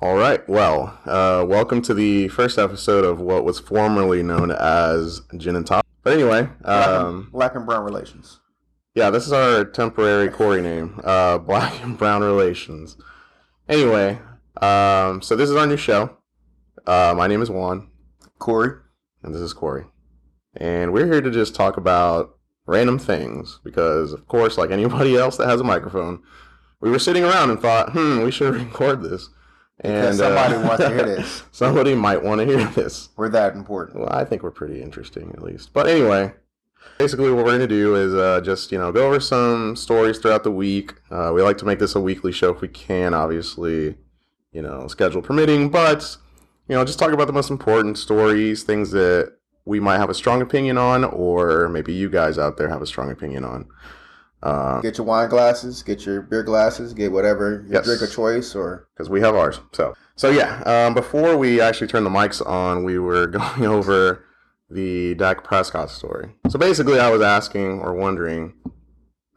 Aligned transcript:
All 0.00 0.16
right. 0.16 0.46
Well, 0.48 0.96
uh, 1.06 1.44
welcome 1.48 1.82
to 1.82 1.94
the 1.94 2.28
first 2.28 2.56
episode 2.58 3.04
of 3.04 3.20
what 3.20 3.44
was 3.44 3.58
formerly 3.58 4.22
known 4.22 4.50
as 4.52 5.22
Gin 5.36 5.56
and 5.56 5.66
Top. 5.66 5.84
But 6.04 6.12
anyway, 6.12 6.48
um, 6.64 7.28
Black 7.32 7.54
and 7.56 7.66
brown 7.66 7.84
relations. 7.84 8.40
yeah, 8.94 9.10
this 9.10 9.26
is 9.26 9.32
our 9.32 9.64
temporary 9.64 10.28
Corey 10.28 10.62
name, 10.62 11.00
uh, 11.02 11.38
Black 11.38 11.82
and 11.82 11.98
Brown 11.98 12.22
Relations. 12.22 12.96
Anyway, 13.68 14.18
um, 14.62 15.20
so 15.20 15.34
this 15.36 15.50
is 15.50 15.56
our 15.56 15.66
new 15.66 15.76
show. 15.76 16.16
Uh, 16.86 17.12
my 17.16 17.26
name 17.26 17.42
is 17.42 17.50
Juan, 17.50 17.88
Corey. 18.38 18.70
and 19.22 19.34
this 19.34 19.42
is 19.42 19.52
Corey. 19.52 19.84
And 20.56 20.92
we're 20.92 21.06
here 21.06 21.20
to 21.20 21.30
just 21.30 21.54
talk 21.54 21.76
about 21.76 22.38
random 22.66 22.98
things 22.98 23.60
because, 23.64 24.12
of 24.12 24.26
course, 24.28 24.56
like 24.56 24.70
anybody 24.70 25.16
else 25.18 25.36
that 25.38 25.48
has 25.48 25.60
a 25.60 25.64
microphone, 25.64 26.22
we 26.80 26.88
were 26.90 26.98
sitting 27.00 27.24
around 27.24 27.50
and 27.50 27.60
thought, 27.60 27.90
hmm, 27.92 28.22
we 28.22 28.30
should 28.30 28.54
record 28.54 29.02
this. 29.02 29.28
And 29.80 29.94
Because 29.94 30.18
somebody 30.18 30.54
uh, 30.54 30.66
wants 30.66 30.84
to 30.84 30.88
hear 30.90 31.04
this. 31.16 31.42
somebody 31.52 31.94
might 31.94 32.22
want 32.22 32.40
to 32.40 32.46
hear 32.46 32.64
this. 32.66 33.10
We're 33.16 33.28
that 33.30 33.54
important. 33.54 34.00
Well, 34.00 34.12
I 34.12 34.24
think 34.24 34.42
we're 34.42 34.50
pretty 34.50 34.82
interesting 34.82 35.30
at 35.36 35.42
least. 35.42 35.72
But 35.72 35.86
anyway, 35.88 36.32
basically 36.98 37.28
what 37.30 37.36
we're 37.36 37.44
going 37.44 37.60
to 37.60 37.68
do 37.68 37.94
is 37.94 38.12
uh, 38.12 38.40
just, 38.40 38.72
you 38.72 38.78
know, 38.78 38.90
go 38.90 39.06
over 39.06 39.20
some 39.20 39.76
stories 39.76 40.18
throughout 40.18 40.42
the 40.44 40.50
week. 40.50 40.94
Uh, 41.10 41.30
we 41.34 41.42
like 41.42 41.58
to 41.58 41.64
make 41.64 41.78
this 41.78 41.94
a 41.94 42.00
weekly 42.00 42.32
show 42.32 42.52
if 42.52 42.60
we 42.60 42.68
can, 42.68 43.14
obviously, 43.14 43.96
you 44.52 44.62
know, 44.62 44.88
schedule 44.88 45.22
permitting. 45.22 45.70
But, 45.70 46.16
you 46.68 46.74
know, 46.74 46.84
just 46.84 46.98
talk 46.98 47.12
about 47.12 47.28
the 47.28 47.32
most 47.32 47.50
important 47.50 47.98
stories, 47.98 48.64
things 48.64 48.90
that 48.90 49.34
we 49.64 49.78
might 49.80 49.98
have 49.98 50.10
a 50.10 50.14
strong 50.14 50.42
opinion 50.42 50.78
on, 50.78 51.04
or 51.04 51.68
maybe 51.68 51.92
you 51.92 52.08
guys 52.08 52.38
out 52.38 52.56
there 52.56 52.68
have 52.68 52.82
a 52.82 52.86
strong 52.86 53.10
opinion 53.10 53.44
on. 53.44 53.68
Uh, 54.42 54.80
Get 54.80 54.98
your 54.98 55.06
wine 55.06 55.28
glasses, 55.28 55.82
get 55.82 56.06
your 56.06 56.22
beer 56.22 56.44
glasses, 56.44 56.94
get 56.94 57.10
whatever 57.10 57.64
your 57.66 57.74
Yes. 57.74 57.84
drink 57.86 58.02
of 58.02 58.12
choice 58.12 58.54
or 58.54 58.86
because 58.94 59.10
we 59.10 59.20
have 59.20 59.34
ours. 59.34 59.60
So, 59.72 59.94
so 60.14 60.30
yeah. 60.30 60.62
Um, 60.64 60.94
before 60.94 61.36
we 61.36 61.60
actually 61.60 61.88
turned 61.88 62.06
the 62.06 62.10
mics 62.10 62.44
on, 62.46 62.84
we 62.84 62.98
were 63.00 63.26
going 63.38 63.66
over 63.66 64.24
the 64.70 65.14
Dak 65.16 65.42
Prescott 65.42 65.90
story. 65.90 66.34
So 66.50 66.58
basically, 66.58 67.00
I 67.00 67.10
was 67.10 67.20
asking 67.20 67.80
or 67.80 67.94
wondering, 67.94 68.54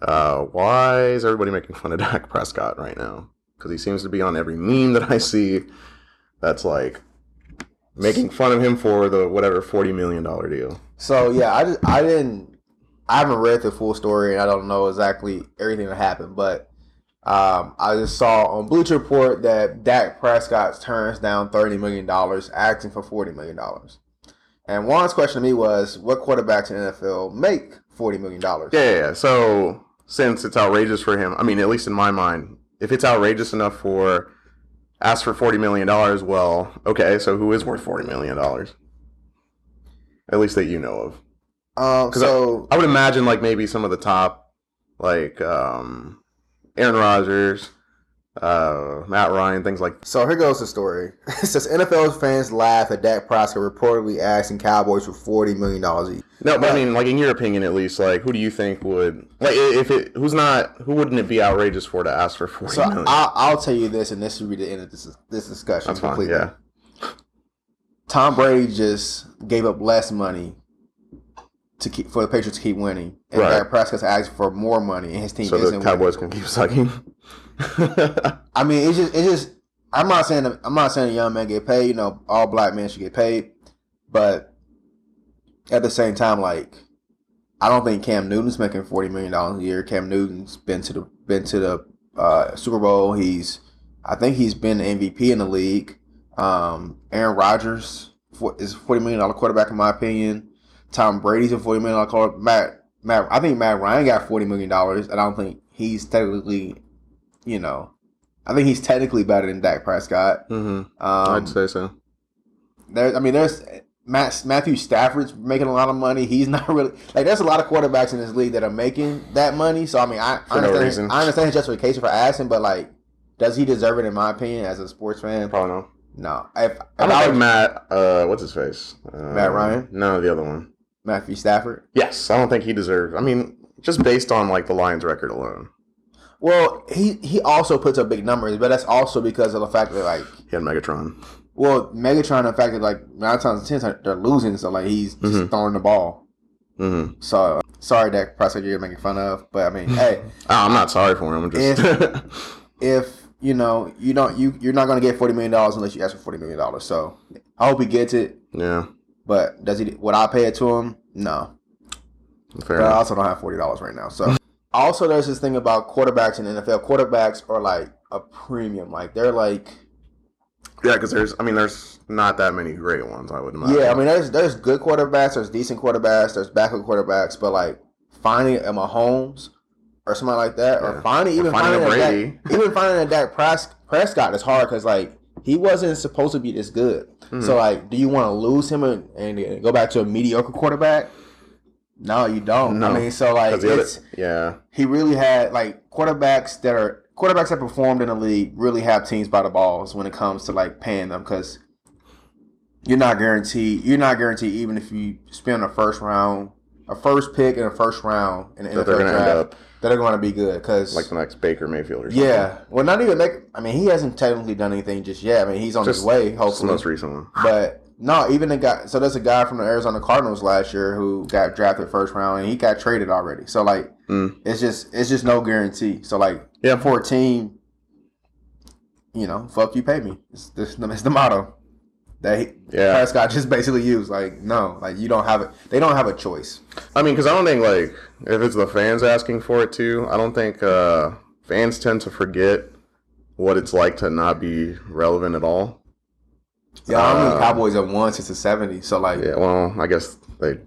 uh, 0.04 0.40
why 0.42 1.06
is 1.06 1.26
everybody 1.26 1.50
making 1.52 1.76
fun 1.76 1.92
of 1.94 2.00
Dak 2.00 2.30
Prescott 2.30 2.78
right 2.78 2.98
now? 2.98 3.30
Because 3.58 3.72
he 3.72 3.78
seems 3.80 4.04
to 4.04 4.10
be 4.10 4.22
on 4.22 4.36
every 4.38 4.56
meme 4.56 4.94
that 4.94 5.10
I 5.12 5.18
see. 5.18 5.62
That's 6.42 6.64
like 6.66 7.02
making 7.96 8.30
fun 8.30 8.52
of 8.52 8.64
him 8.64 8.76
for 8.78 9.10
the 9.10 9.28
whatever 9.28 9.62
forty 9.62 9.92
million 9.92 10.24
dollar 10.24 10.48
deal. 10.50 10.80
So 10.98 11.32
yeah, 11.32 11.54
I 11.54 11.76
I 11.86 12.02
didn't 12.02 12.51
I 13.12 13.18
haven't 13.18 13.40
read 13.40 13.62
the 13.62 13.72
full 13.72 13.94
story 13.94 14.32
and 14.32 14.42
I 14.42 14.46
don't 14.46 14.70
know 14.70 14.88
exactly 14.88 15.42
everything 15.60 15.88
that 15.88 15.98
happened, 15.98 16.34
but 16.34 16.72
um, 17.24 17.76
I 17.78 17.96
just 17.96 18.18
saw 18.18 18.46
on 18.46 18.68
Bleacher 18.68 18.98
Report 18.98 19.42
that 19.42 19.84
Dak 19.84 20.22
Prescott 20.22 20.80
turns 20.82 21.20
down 21.20 21.50
thirty 21.50 21.78
million 21.78 22.06
dollars, 22.06 22.50
asking 22.52 22.92
for 22.92 23.04
forty 23.04 23.34
million 23.34 23.58
dollars. 23.58 24.00
And 24.66 24.86
Juan's 24.86 25.12
question 25.12 25.42
to 25.42 25.46
me 25.46 25.52
was, 25.52 26.00
what 26.00 26.22
quarterbacks 26.22 26.72
in 26.72 26.78
the 26.78 26.94
NFL 26.94 27.34
make 27.34 27.74
forty 27.90 28.18
million 28.18 28.40
dollars? 28.40 28.72
Yeah. 28.72 29.12
So 29.12 29.86
since 30.06 30.46
it's 30.46 30.56
outrageous 30.56 31.02
for 31.02 31.18
him, 31.18 31.36
I 31.38 31.44
mean, 31.44 31.60
at 31.60 31.68
least 31.68 31.88
in 31.88 31.94
my 31.94 32.12
mind, 32.12 32.58
if 32.80 32.94
it's 32.94 33.04
outrageous 33.04 33.52
enough 33.52 33.78
for 33.78 34.32
ask 35.02 35.26
for 35.26 35.34
forty 35.34 35.58
million 35.58 35.86
dollars, 35.86 36.24
well, 36.24 36.74
okay, 36.86 37.20
so 37.20 37.38
who 37.38 37.52
is 37.52 37.66
worth 37.66 37.82
forty 37.82 38.08
million 38.08 38.38
dollars? 38.38 38.76
At 40.32 40.40
least 40.40 40.56
that 40.56 40.66
you 40.66 40.80
know 40.80 40.94
of. 40.94 41.22
Um, 41.78 42.12
'Cause 42.12 42.22
so 42.22 42.68
I 42.72 42.76
would 42.76 42.86
imagine 42.86 43.26
like 43.26 43.42
maybe 43.42 43.66
some 43.68 43.84
of 43.86 43.92
the 43.92 43.98
top, 43.98 44.52
like 45.00 45.40
um, 45.42 46.22
Aaron 46.78 46.96
Rodgers, 46.96 47.70
uh, 48.42 49.04
Matt 49.08 49.32
Ryan, 49.32 49.64
things 49.64 49.80
like. 49.82 50.06
So 50.06 50.28
here 50.28 50.36
goes 50.36 50.60
the 50.60 50.68
story. 50.68 51.14
It 51.28 51.48
says 51.48 51.68
NFL 51.68 52.20
fans 52.20 52.52
laugh 52.52 52.92
at 52.92 53.02
Dak 53.02 53.28
Prescott 53.28 53.64
reportedly 53.64 54.20
asking 54.20 54.60
Cowboys 54.60 55.06
for 55.06 55.14
forty 55.14 55.54
million 55.54 55.82
dollars 55.82 56.18
each. 56.18 56.24
No, 56.44 56.58
but 56.58 56.72
I 56.72 56.76
mean, 56.76 56.94
like 56.94 57.08
in 57.08 57.18
your 57.18 57.30
opinion, 57.30 57.64
at 57.64 57.74
least, 57.74 58.00
like 58.00 58.22
who 58.22 58.34
do 58.34 58.40
you 58.40 58.50
think 58.50 58.84
would 58.84 59.28
like 59.40 59.54
if 59.56 59.92
it 59.92 60.12
who's 60.16 60.34
not 60.34 60.76
who 60.82 60.94
wouldn't 60.96 61.20
it 61.20 61.28
be 61.28 61.42
outrageous 61.42 61.86
for 61.86 62.04
to 62.04 62.12
ask 62.12 62.38
for 62.38 62.48
forty 62.48 62.74
So 62.76 62.86
million? 62.88 63.06
I'll, 63.08 63.32
I'll 63.36 63.58
tell 63.62 63.76
you 63.76 63.88
this, 63.90 64.12
and 64.12 64.22
this 64.22 64.42
will 64.42 64.50
be 64.50 64.56
the 64.58 64.70
end 64.70 64.82
of 64.82 64.92
this 64.92 65.08
this 65.30 65.48
discussion. 65.48 65.88
That's 65.88 66.00
fine. 66.00 66.12
completely. 66.16 66.36
Yeah. 66.36 66.50
Tom 68.08 68.36
Brady 68.36 68.74
just 68.74 69.26
gave 69.48 69.66
up 69.66 69.80
less 69.80 70.12
money 70.12 70.54
to 71.82 71.90
keep 71.90 72.10
for 72.10 72.22
the 72.22 72.28
Patriots 72.28 72.58
to 72.58 72.64
keep 72.64 72.78
winning, 72.78 73.16
and 73.32 73.42
Right. 73.42 73.50
Dak 73.50 73.70
Prescott's 73.70 74.04
asking 74.04 74.36
for 74.36 74.52
more 74.52 74.80
money, 74.82 75.14
and 75.14 75.22
his 75.24 75.34
team 75.34 75.46
So 75.48 75.58
isn't 75.58 75.80
the 75.80 75.86
Cowboys 75.86 76.16
can 76.18 76.30
keep 76.30 76.46
sucking. 76.46 76.90
I 78.56 78.64
mean, 78.64 78.88
it's 78.88 78.98
just 78.98 79.16
it's 79.16 79.28
just. 79.30 79.52
I'm 79.94 80.08
not 80.08 80.26
saying 80.26 80.44
that- 80.44 80.60
I'm 80.64 80.74
not 80.74 80.92
saying 80.94 81.10
a 81.10 81.14
young 81.14 81.34
man 81.34 81.48
get 81.48 81.68
paid. 81.68 81.88
You 81.88 81.94
know, 81.94 82.22
all 82.28 82.48
black 82.48 82.74
men 82.74 82.88
should 82.90 83.00
get 83.02 83.14
paid, 83.14 83.52
but 84.10 84.54
at 85.70 85.84
the 85.84 85.90
same 85.90 86.16
time, 86.16 86.40
like 86.40 86.74
I 87.60 87.70
don't 87.70 87.84
think 87.84 88.04
Cam 88.04 88.30
Newton's 88.30 88.58
making 88.58 88.86
forty 88.86 89.10
million 89.10 89.32
dollars 89.32 89.62
a 89.62 89.66
year. 89.66 89.84
Cam 89.84 90.08
Newton's 90.10 90.58
been 90.58 90.82
to 90.84 90.94
the 90.94 91.02
been 91.28 91.44
to 91.46 91.60
the 91.60 91.86
uh, 92.18 92.56
Super 92.56 92.80
Bowl. 92.80 93.14
He's 93.14 93.60
I 94.06 94.16
think 94.16 94.38
he's 94.38 94.54
been 94.54 94.78
the 94.80 94.84
MVP 94.86 95.30
in 95.32 95.38
the 95.40 95.46
league. 95.46 95.98
Um, 96.38 96.98
Aaron 97.12 97.36
Rodgers 97.36 98.12
is 98.60 98.74
a 98.74 98.78
forty 98.78 99.02
million 99.02 99.20
dollar 99.20 99.34
quarterback 99.34 99.70
in 99.70 99.76
my 99.76 99.90
opinion. 99.90 100.51
Tom 100.92 101.20
Brady's 101.22 101.52
a 101.52 101.60
forty 101.60 101.80
million 101.80 101.96
dollar 101.98 102.10
quarterback. 102.10 102.42
Matt 102.44 102.84
Matt 103.04 103.28
I 103.32 103.40
think 103.40 103.58
Matt 103.58 103.80
Ryan 103.80 104.06
got 104.06 104.28
forty 104.28 104.46
million 104.46 104.70
dollars, 104.70 105.08
and 105.08 105.20
I 105.20 105.24
don't 105.24 105.36
think 105.36 105.62
he's 105.72 106.06
technically, 106.06 106.76
you 107.46 107.60
know, 107.60 107.92
I 108.46 108.54
think 108.54 108.68
he's 108.68 108.82
technically 108.82 109.24
better 109.24 109.48
than 109.48 109.62
Dak 109.62 109.84
Prescott. 109.84 110.46
hmm 110.50 110.56
Um, 110.64 110.88
I'd 111.00 111.50
say 111.50 111.68
so. 111.68 111.92
there, 112.90 113.16
I 113.16 113.20
mean, 113.20 113.34
there's 113.34 113.64
Matt, 114.06 114.44
Matthew 114.46 114.76
Stafford's 114.76 115.34
making 115.36 115.68
a 115.68 115.74
lot 115.74 115.88
of 115.90 115.96
money. 115.96 116.26
He's 116.26 116.48
not 116.58 116.68
really 116.68 116.92
like 117.16 117.26
there's 117.26 117.40
a 117.40 117.44
lot 117.46 117.60
of 117.60 117.68
quarterbacks 117.68 118.14
in 118.14 118.20
this 118.20 118.34
league 118.36 118.52
that 118.54 118.64
are 118.64 118.70
making 118.70 119.24
that 119.34 119.54
money. 119.56 119.86
So 119.86 120.00
I 120.00 120.06
mean, 120.06 120.20
I, 120.20 120.42
I 120.50 120.56
no 120.60 120.68
understand. 120.68 120.84
reason. 120.84 121.12
I 121.12 121.20
understand 121.22 121.46
his 121.48 121.56
justification 121.56 122.02
for 122.02 122.08
asking, 122.10 122.48
but 122.50 122.62
like, 122.62 122.92
does 123.38 123.56
he 123.56 123.66
deserve 123.66 124.00
it? 124.00 124.06
In 124.06 124.14
my 124.14 124.32
opinion, 124.32 124.66
as 124.66 124.80
a 124.80 124.88
sports 124.88 125.22
fan, 125.22 125.50
Probably 125.50 125.70
no. 125.70 125.88
no. 126.18 126.48
If, 126.56 126.74
if 126.74 126.80
I 127.00 127.08
don't 127.08 127.12
I 127.12 127.20
think 127.22 127.30
was 127.32 127.40
Matt. 127.40 127.86
Uh, 127.90 128.26
what's 128.26 128.42
his 128.42 128.54
face? 128.54 128.96
Uh, 129.12 129.18
Matt 129.34 129.52
Ryan? 129.52 129.88
No, 129.92 130.20
the 130.22 130.32
other 130.32 130.44
one. 130.44 130.74
Matthew 131.04 131.36
Stafford, 131.36 131.84
Yes, 131.94 132.30
I 132.30 132.38
don't 132.38 132.50
think 132.50 132.64
he 132.64 132.74
deserves. 132.74 133.16
I 133.16 133.22
mean, 133.22 133.58
just 133.82 134.04
based 134.04 134.32
on 134.32 134.50
like 134.50 134.68
the 134.68 134.74
Lions' 134.74 135.04
record 135.04 135.32
alone, 135.32 135.70
well, 136.40 136.84
he 136.94 137.14
he 137.24 137.42
also 137.42 137.78
puts 137.78 137.98
up 137.98 138.10
big 138.10 138.26
numbers, 138.26 138.58
but 138.58 138.68
that's 138.70 138.84
also 138.86 139.22
because 139.22 139.54
of 139.54 139.62
the 139.62 139.68
fact 139.68 139.92
that 139.94 140.04
like, 140.04 140.24
he 140.50 140.56
had 140.56 140.62
Megatron. 140.64 141.24
well, 141.56 141.88
Megatron, 141.94 142.44
the 142.44 142.54
fact 142.54 142.74
that 142.74 142.82
like 142.82 143.08
nine 143.16 143.40
times 143.40 143.68
ten 143.68 143.80
times 143.80 143.98
they're 144.04 144.16
losing, 144.16 144.58
so 144.58 144.70
like 144.70 144.86
he's 144.88 145.16
just 145.16 145.34
Mhm. 145.34 145.50
throwing 145.50 145.74
the 145.74 145.80
ball. 145.80 146.28
hmm 146.78 147.08
So 147.20 147.62
sorry, 147.80 148.10
Dak 148.12 148.38
Prescott, 148.38 148.64
you're 148.64 148.80
making 148.80 148.98
fun 148.98 149.18
of, 149.18 149.46
but 149.52 149.66
I 149.66 149.70
mean, 149.76 149.90
hey. 149.96 150.22
Oh, 150.50 150.66
I'm 150.66 150.74
not 150.74 150.90
sorry 150.92 151.16
for 151.16 151.36
him. 151.36 151.44
I'm 151.46 151.52
just. 151.52 152.24
if 152.82 153.22
you 153.42 153.54
know 153.56 153.92
you 154.00 154.14
don't 154.14 154.38
you 154.38 154.54
you're 154.60 154.74
not 154.74 154.86
going 154.86 155.02
to 155.02 155.06
get 155.08 155.18
forty 155.18 155.34
million 155.34 155.52
dollars 155.52 155.76
unless 155.76 155.96
you 155.96 156.04
ask 156.04 156.16
for 156.16 156.22
forty 156.22 156.38
million 156.38 156.58
dollars. 156.58 156.84
So 156.84 157.18
I 157.58 157.70
hope 157.70 157.80
he 157.80 157.86
gets 157.88 158.14
it. 158.14 158.38
yeah, 158.52 158.86
But 159.26 159.64
does 159.64 159.80
he? 159.80 159.96
Would 160.00 160.16
I 160.16 160.28
pay 160.28 160.46
it 160.46 160.56
to 160.56 160.78
him? 160.78 160.98
No. 161.14 161.58
fair 162.66 162.80
But 162.80 162.88
I 162.88 162.94
also 162.94 163.16
don't 163.16 163.26
have 163.26 163.40
forty 163.40 163.58
dollars 163.58 163.82
right 163.82 163.96
now. 163.96 164.10
So 164.10 164.36
also 164.74 165.08
there's 165.08 165.28
this 165.28 165.40
thing 165.40 165.56
about 165.56 165.90
quarterbacks 165.90 166.40
in 166.40 166.46
the 166.46 166.62
NFL. 166.62 166.86
Quarterbacks 166.88 167.48
are 167.50 167.62
like 167.62 167.90
a 168.12 168.20
premium. 168.20 168.92
Like 168.92 169.14
they're 169.14 169.32
like 169.32 169.68
Yeah, 170.84 170.94
because 170.94 171.12
there's. 171.12 171.34
I 171.40 171.44
mean, 171.44 171.56
there's 171.56 172.00
not 172.08 172.38
that 172.38 172.54
many 172.54 172.74
great 172.74 173.08
ones. 173.08 173.32
I 173.32 173.40
would 173.40 173.54
imagine. 173.56 173.78
yeah. 173.78 173.92
I 173.92 173.94
mean 173.96 174.06
there's 174.06 174.32
there's 174.32 174.56
good 174.56 174.82
quarterbacks. 174.82 175.36
There's 175.36 175.50
decent 175.50 175.80
quarterbacks. 175.80 176.34
There's 176.34 176.50
backup 176.50 176.82
quarterbacks. 176.86 177.40
But 177.40 177.52
like 177.52 177.80
finding 178.22 178.58
a 178.58 178.74
Mahomes 178.74 179.50
or 180.08 180.16
somebody 180.16 180.38
like 180.38 180.56
that, 180.58 180.82
or 180.82 180.96
Yeah. 180.96 181.02
finding 181.02 181.36
Or 181.36 181.40
even 181.40 181.52
finding 181.52 181.82
finding, 181.82 182.02
a 182.02 182.06
a 182.06 182.10
Brady. 182.12 182.40
Dak, 182.44 182.54
even 182.54 182.72
finding 182.74 183.08
a 183.08 183.10
Dak 183.10 183.34
Pres- 183.34 183.76
Prescott 183.88 184.34
is 184.34 184.42
hard 184.42 184.68
because 184.68 184.84
like 184.84 185.18
he 185.44 185.56
wasn't 185.58 185.98
supposed 185.98 186.34
to 186.34 186.40
be 186.40 186.52
this 186.52 186.70
good. 186.70 187.08
Mhm. 187.32 187.44
So 187.44 187.56
like, 187.56 187.90
do 187.90 187.98
you 187.98 188.10
want 188.10 188.26
to 188.28 188.32
lose 188.32 188.72
him 188.72 188.84
and, 188.84 189.10
and 189.18 189.64
go 189.64 189.72
back 189.72 189.90
to 189.92 190.02
a 190.02 190.06
mediocre 190.06 190.52
quarterback? 190.52 191.10
No, 192.00 192.26
you 192.26 192.40
don't. 192.42 192.80
No. 192.80 192.88
I 192.92 193.00
mean, 193.00 193.12
so 193.12 193.34
like, 193.34 193.54
'Cause 193.54 193.62
the 193.62 193.74
other- 193.74 193.82
it's 193.82 194.00
yeah, 194.18 194.56
he 194.72 194.86
really 194.86 195.16
had 195.16 195.54
like 195.54 195.90
quarterbacks 195.92 196.60
that 196.62 196.74
are 196.76 197.04
quarterbacks 197.16 197.50
that 197.50 197.60
performed 197.60 198.02
in 198.02 198.08
the 198.08 198.16
league 198.16 198.54
really 198.56 198.82
have 198.82 199.08
teams 199.08 199.28
by 199.28 199.42
the 199.44 199.50
balls 199.50 199.94
when 199.94 200.08
it 200.08 200.14
comes 200.14 200.44
to 200.46 200.52
like 200.52 200.80
paying 200.80 201.10
them 201.10 201.22
because 201.22 201.60
you're 202.88 202.98
not 202.98 203.20
guaranteed. 203.20 203.84
You're 203.84 203.98
not 204.00 204.18
guaranteed 204.18 204.54
even 204.54 204.78
if 204.78 204.92
you 204.92 205.18
spend 205.30 205.64
a 205.64 205.70
first 205.70 206.02
round, 206.02 206.50
a 206.90 206.96
first 206.96 207.34
pick 207.36 207.58
in 207.58 207.64
a 207.64 207.70
first 207.72 208.04
round 208.04 208.48
in 208.58 208.66
the 208.66 208.72
NFL 208.72 208.86
draft, 208.86 209.02
end 209.30 209.40
up 209.40 209.56
that 209.82 209.90
they're 209.90 209.98
going 209.98 210.12
to 210.14 210.18
be 210.18 210.32
good 210.32 210.62
because 210.62 210.96
like 210.96 211.10
the 211.10 211.16
next 211.16 211.42
Baker 211.42 211.68
Mayfield 211.68 212.06
or 212.06 212.12
something. 212.12 212.24
yeah, 212.28 212.60
well, 212.70 212.86
not 212.86 213.02
even 213.02 213.18
make. 213.18 213.32
I 213.56 213.62
mean, 213.62 213.76
he 213.76 213.88
hasn't 213.88 214.18
technically 214.18 214.56
done 214.56 214.72
anything 214.72 215.04
just 215.04 215.22
yet. 215.24 215.48
I 215.48 215.52
mean, 215.52 215.62
he's 215.62 215.76
on 215.76 215.86
his 215.86 215.98
Just- 215.98 216.08
way, 216.08 216.30
That's 216.30 216.38
the 216.38 216.44
hopefully. 216.44 216.72
most 216.72 216.86
recent 216.86 217.12
one. 217.14 217.28
But 217.44 217.84
no, 217.98 218.30
even 218.32 218.50
the 218.50 218.58
guy. 218.58 218.86
So 218.86 219.00
there's 219.00 219.16
a 219.16 219.20
guy 219.20 219.46
from 219.46 219.58
the 219.58 219.64
Arizona 219.64 220.00
Cardinals 220.00 220.42
last 220.44 220.74
year 220.74 220.96
who 220.96 221.26
got 221.28 221.56
drafted 221.56 221.90
first 221.90 222.14
round, 222.14 222.42
and 222.42 222.50
he 222.50 222.56
got 222.56 222.80
traded 222.80 223.10
already. 223.10 223.48
So 223.48 223.64
like, 223.64 223.92
Mm. 224.08 224.38
it's 224.46 224.60
just 224.60 224.94
it's 224.94 225.10
just 225.10 225.24
no 225.24 225.42
guarantee. 225.42 226.04
So 226.04 226.18
like, 226.18 226.46
Yeah. 226.62 226.76
for 226.78 227.00
a 227.00 227.04
team, 227.04 227.60
you 229.14 229.28
know, 229.28 229.48
fuck 229.48 229.76
you, 229.76 229.84
pay 229.84 230.00
me. 230.00 230.18
It's, 230.32 230.52
it's, 230.56 230.78
it's 230.80 231.02
the 231.02 231.10
motto 231.10 231.54
that 232.22 232.40
he, 232.40 232.48
Yeah. 232.72 232.94
Prescott 232.94 233.30
just 233.32 233.50
basically 233.50 233.82
used. 233.82 234.10
Like, 234.10 234.42
no, 234.42 234.78
like 234.82 234.98
you 234.98 235.08
don't 235.08 235.26
have 235.26 235.42
it. 235.42 235.50
They 235.70 235.80
don't 235.80 235.96
have 235.96 236.08
a 236.08 236.14
choice. 236.14 236.60
I 236.96 237.02
mean, 237.02 237.14
because 237.14 237.28
I 237.28 237.34
don't 237.36 237.46
think 237.46 237.62
like 237.64 237.96
if 238.28 238.42
it's 238.42 238.56
the 238.56 238.68
fans 238.68 239.04
asking 239.04 239.42
for 239.42 239.62
it 239.64 239.72
too, 239.72 240.08
I 240.10 240.18
don't 240.18 240.34
think 240.34 240.62
uh, 240.64 241.12
fans 241.44 241.80
tend 241.80 242.02
to 242.02 242.12
forget 242.12 242.66
what 243.38 243.58
it's 243.58 243.74
like 243.74 243.98
to 243.98 244.10
not 244.10 244.40
be 244.40 244.74
relevant 244.88 245.36
at 245.36 245.44
all. 245.44 245.82
Yeah, 246.86 247.04
I 247.06 247.14
mean, 247.24 247.34
Uh, 247.34 247.40
Cowboys 247.40 247.74
have 247.74 247.90
won 247.92 248.14
since 248.14 248.28
the 248.28 248.34
'70s. 248.34 248.86
So 248.86 249.00
like, 249.00 249.20
Yeah, 249.20 249.36
well, 249.36 249.76
I 249.80 249.88
guess 249.88 250.18
they. 250.40 250.60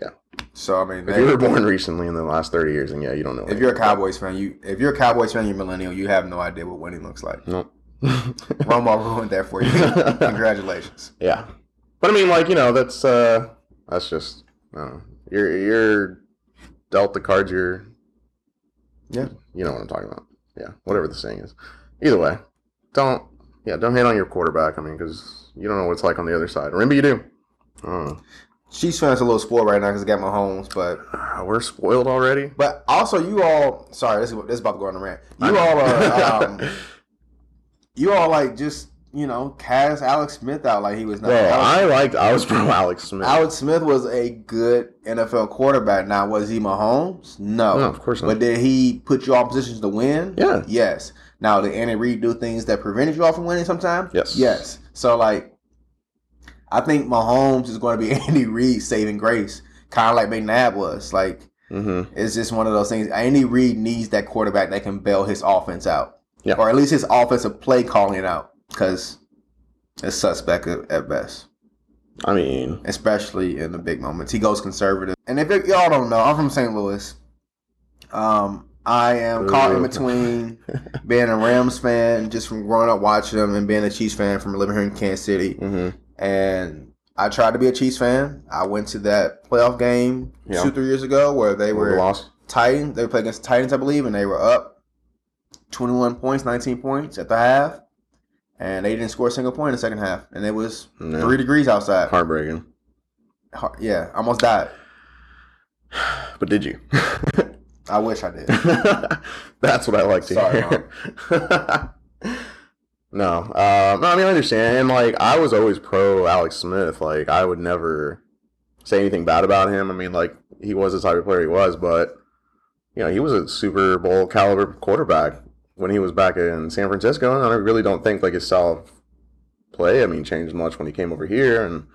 Yeah. 0.00 0.08
So 0.52 0.82
I 0.82 0.84
mean, 0.84 1.08
If 1.08 1.16
you 1.16 1.24
were 1.26 1.36
born 1.38 1.64
recently 1.64 2.06
in 2.06 2.14
the 2.14 2.22
last 2.24 2.52
thirty 2.52 2.72
years, 2.72 2.90
and 2.92 3.02
yeah, 3.02 3.12
you 3.12 3.22
don't 3.22 3.36
know. 3.36 3.46
if 3.48 3.58
you're 3.58 3.72
a 3.72 3.78
Cowboys 3.78 4.18
fan, 4.18 4.36
you 4.36 4.56
if 4.62 4.78
you're 4.80 4.92
a 4.92 4.96
Cowboys 4.96 5.32
fan, 5.32 5.46
you're 5.46 5.56
millennial. 5.56 5.92
You 5.92 6.08
have 6.08 6.26
no 6.26 6.40
idea 6.40 6.66
what 6.66 6.78
winning 6.80 7.02
looks 7.02 7.22
like. 7.22 7.46
Nope. 7.48 7.72
Romo 8.02 8.98
ruined 9.04 9.30
that 9.30 9.46
for 9.46 9.62
you. 9.62 9.70
Congratulations. 10.18 11.12
Yeah, 11.20 11.46
but 12.00 12.10
I 12.10 12.14
mean, 12.14 12.28
like 12.28 12.48
you 12.48 12.54
know, 12.54 12.72
that's 12.72 13.04
uh, 13.04 13.50
that's 13.88 14.10
just 14.10 14.44
uh, 14.76 14.98
you're 15.30 15.56
you're 15.58 16.18
dealt 16.90 17.14
the 17.14 17.20
cards. 17.20 17.50
You're 17.50 17.86
Yeah. 19.10 19.28
you 19.54 19.64
know 19.64 19.72
what 19.72 19.80
I'm 19.82 19.88
talking 19.88 20.08
about. 20.08 20.26
Yeah, 20.58 20.68
whatever 20.84 21.06
the 21.08 21.14
saying 21.14 21.38
is. 21.40 21.54
Either 22.02 22.18
way, 22.18 22.38
don't 22.92 23.22
yeah, 23.64 23.76
don't 23.76 23.94
hate 23.96 24.04
on 24.06 24.16
your 24.16 24.26
quarterback. 24.26 24.78
I 24.78 24.82
mean, 24.82 24.96
because 24.96 25.50
you 25.54 25.68
don't 25.68 25.78
know 25.78 25.84
what 25.86 25.92
it's 25.92 26.04
like 26.04 26.18
on 26.18 26.26
the 26.26 26.34
other 26.34 26.48
side. 26.48 26.72
Remember, 26.72 26.94
you 26.94 27.02
do. 27.02 27.24
Uh, 27.84 28.14
Chiefs 28.70 29.00
fans 29.00 29.20
a 29.20 29.24
little 29.24 29.38
spoiled 29.38 29.66
right 29.66 29.80
now 29.80 29.88
because 29.88 30.02
they 30.02 30.06
got 30.06 30.18
Mahomes, 30.20 30.72
but 30.74 31.46
we're 31.46 31.60
spoiled 31.60 32.06
already. 32.06 32.46
but 32.56 32.84
also 32.88 33.18
you 33.24 33.42
all. 33.42 33.86
Sorry, 33.92 34.20
this 34.20 34.32
is 34.32 34.36
this 34.46 34.54
is 34.54 34.60
about 34.60 34.72
to 34.72 34.78
go 34.78 34.86
on 34.86 34.96
a 34.96 34.98
rant. 34.98 35.20
You 35.40 35.56
all 35.56 35.78
are. 35.78 36.42
Um, 36.44 36.60
you 37.94 38.12
all 38.12 38.30
like 38.30 38.56
just 38.56 38.88
you 39.14 39.26
know 39.26 39.50
cast 39.50 40.02
Alex 40.02 40.38
Smith 40.38 40.64
out 40.64 40.82
like 40.82 40.98
he 40.98 41.04
was 41.04 41.20
not. 41.20 41.28
Well, 41.28 41.60
I 41.60 41.84
liked. 41.84 42.14
I 42.14 42.32
was 42.32 42.44
pro 42.46 42.58
Alex 42.70 43.04
Smith. 43.04 43.26
Alex 43.26 43.54
Smith 43.54 43.82
was 43.82 44.06
a 44.06 44.30
good 44.30 44.92
NFL 45.04 45.50
quarterback. 45.50 46.06
Now 46.06 46.26
was 46.26 46.48
he 46.48 46.58
Mahomes? 46.58 47.38
No, 47.38 47.78
no, 47.78 47.88
of 47.88 48.00
course 48.00 48.22
not. 48.22 48.28
But 48.28 48.38
did 48.38 48.58
he 48.58 49.02
put 49.04 49.26
you 49.26 49.34
all 49.34 49.42
in 49.42 49.48
positions 49.48 49.80
to 49.80 49.88
win? 49.88 50.34
Yeah. 50.38 50.62
Yes. 50.66 51.12
Now 51.40 51.60
did 51.60 51.72
Andy 51.74 51.96
Reid 51.96 52.20
do 52.20 52.34
things 52.34 52.64
that 52.66 52.80
prevented 52.80 53.16
you 53.16 53.24
all 53.24 53.32
from 53.32 53.44
winning 53.44 53.64
sometimes? 53.64 54.12
Yes. 54.14 54.36
Yes. 54.36 54.78
So 54.92 55.16
like, 55.16 55.52
I 56.70 56.80
think 56.80 57.06
Mahomes 57.06 57.68
is 57.68 57.78
going 57.78 57.98
to 57.98 58.06
be 58.06 58.12
Andy 58.28 58.46
Reid 58.46 58.82
saving 58.82 59.18
grace, 59.18 59.60
kind 59.90 60.10
of 60.10 60.16
like 60.16 60.28
McNabb 60.28 60.74
was. 60.74 61.12
Like 61.12 61.40
hmm 61.68 62.02
it's 62.14 62.34
just 62.34 62.52
one 62.52 62.66
of 62.66 62.72
those 62.72 62.88
things. 62.88 63.08
Andy 63.08 63.44
Reid 63.44 63.76
needs 63.76 64.10
that 64.10 64.26
quarterback 64.26 64.70
that 64.70 64.82
can 64.82 65.00
bail 65.00 65.24
his 65.24 65.42
offense 65.42 65.86
out, 65.86 66.18
Yeah. 66.44 66.54
or 66.54 66.68
at 66.68 66.74
least 66.74 66.90
his 66.90 67.04
offensive 67.10 67.60
play 67.60 67.82
calling 67.82 68.18
it 68.18 68.24
out, 68.24 68.52
because 68.68 69.18
it's 70.02 70.16
suspect 70.16 70.66
at, 70.66 70.90
at 70.90 71.08
best 71.08 71.46
I 72.24 72.34
mean, 72.34 72.80
especially 72.84 73.58
in 73.58 73.72
the 73.72 73.78
big 73.78 74.00
moments. 74.00 74.30
He 74.32 74.38
goes 74.38 74.60
conservative. 74.60 75.14
And 75.26 75.40
if 75.40 75.50
it, 75.50 75.66
y'all 75.66 75.88
don't 75.88 76.10
know, 76.10 76.18
I'm 76.20 76.36
from 76.36 76.50
St. 76.50 76.72
Louis. 76.74 77.14
Um, 78.12 78.68
I 78.84 79.14
am 79.18 79.48
caught 79.48 79.72
in 79.74 79.82
between 79.82 80.58
being 81.06 81.28
a 81.28 81.36
Rams 81.36 81.78
fan, 81.78 82.30
just 82.30 82.48
from 82.48 82.66
growing 82.66 82.90
up 82.90 83.00
watching 83.00 83.38
them, 83.38 83.54
and 83.54 83.66
being 83.66 83.84
a 83.84 83.90
Chiefs 83.90 84.14
fan 84.14 84.40
from 84.40 84.54
living 84.54 84.74
here 84.74 84.84
in 84.84 84.90
Kansas 84.94 85.24
City. 85.24 85.54
hmm 85.54 85.90
And 86.18 86.92
I 87.16 87.28
tried 87.28 87.52
to 87.52 87.58
be 87.58 87.68
a 87.68 87.72
Chiefs 87.72 87.98
fan. 87.98 88.42
I 88.52 88.66
went 88.66 88.88
to 88.88 88.98
that 89.00 89.48
playoff 89.48 89.78
game 89.78 90.32
Yeah. 90.46 90.62
two, 90.62 90.70
three 90.70 90.86
years 90.86 91.02
ago 91.02 91.32
where 91.32 91.54
they 91.54 91.72
were 91.72 91.96
lost. 91.96 92.30
Titans. 92.48 92.96
They 92.96 93.02
were 93.02 93.08
playing 93.08 93.24
against 93.26 93.42
the 93.42 93.48
Titans, 93.48 93.72
I 93.72 93.76
believe, 93.78 94.04
and 94.04 94.14
they 94.14 94.26
were 94.26 94.40
up 94.40 94.71
21 95.72 96.16
points, 96.16 96.44
19 96.44 96.78
points 96.80 97.18
at 97.18 97.28
the 97.28 97.36
half. 97.36 97.80
And 98.58 98.84
they 98.86 98.94
didn't 98.94 99.08
score 99.10 99.26
a 99.26 99.30
single 99.30 99.52
point 99.52 99.70
in 99.70 99.72
the 99.72 99.78
second 99.78 99.98
half. 99.98 100.26
And 100.32 100.44
it 100.46 100.52
was 100.52 100.88
three 100.98 101.36
degrees 101.36 101.66
outside. 101.66 102.08
Heartbreaking. 102.10 102.64
Har- 103.54 103.76
Yeah, 103.80 104.10
almost 104.14 104.40
died. 104.40 104.70
But 106.38 106.48
did 106.48 106.64
you? 106.64 106.80
I 107.90 107.98
wish 107.98 108.22
I 108.24 108.30
did. 108.30 108.46
That's 109.60 109.86
what 109.88 109.96
I 110.00 110.02
like 110.04 110.24
to 110.26 110.34
Sorry, 110.34 110.62
hear. 110.62 110.90
no, 113.12 113.28
um, 113.42 114.00
no, 114.00 114.06
I 114.06 114.16
mean 114.16 114.26
I 114.26 114.30
understand, 114.30 114.76
and 114.78 114.88
like 114.88 115.14
I 115.20 115.38
was 115.38 115.52
always 115.52 115.78
pro 115.78 116.26
Alex 116.26 116.56
Smith. 116.56 117.00
Like 117.00 117.28
I 117.28 117.44
would 117.44 117.58
never 117.58 118.22
say 118.84 119.00
anything 119.00 119.24
bad 119.24 119.44
about 119.44 119.68
him. 119.68 119.90
I 119.90 119.94
mean, 119.94 120.12
like 120.12 120.34
he 120.62 120.74
was 120.74 120.92
the 120.94 121.00
type 121.00 121.16
of 121.18 121.24
player 121.24 121.42
he 121.42 121.46
was, 121.46 121.76
but 121.76 122.16
you 122.96 123.02
know 123.04 123.10
he 123.10 123.20
was 123.20 123.32
a 123.32 123.48
Super 123.48 123.98
Bowl 123.98 124.26
caliber 124.26 124.66
quarterback 124.74 125.34
when 125.74 125.90
he 125.90 125.98
was 125.98 126.12
back 126.12 126.36
in 126.36 126.70
San 126.70 126.88
Francisco. 126.88 127.34
And 127.34 127.52
I 127.52 127.56
really 127.56 127.82
don't 127.82 128.02
think 128.04 128.22
like 128.22 128.34
his 128.34 128.46
style 128.46 128.72
of 128.72 128.92
play, 129.72 130.02
I 130.02 130.06
mean, 130.06 130.24
changed 130.24 130.54
much 130.54 130.78
when 130.78 130.86
he 130.86 130.92
came 130.92 131.12
over 131.12 131.26
here, 131.26 131.64
and 131.64 131.86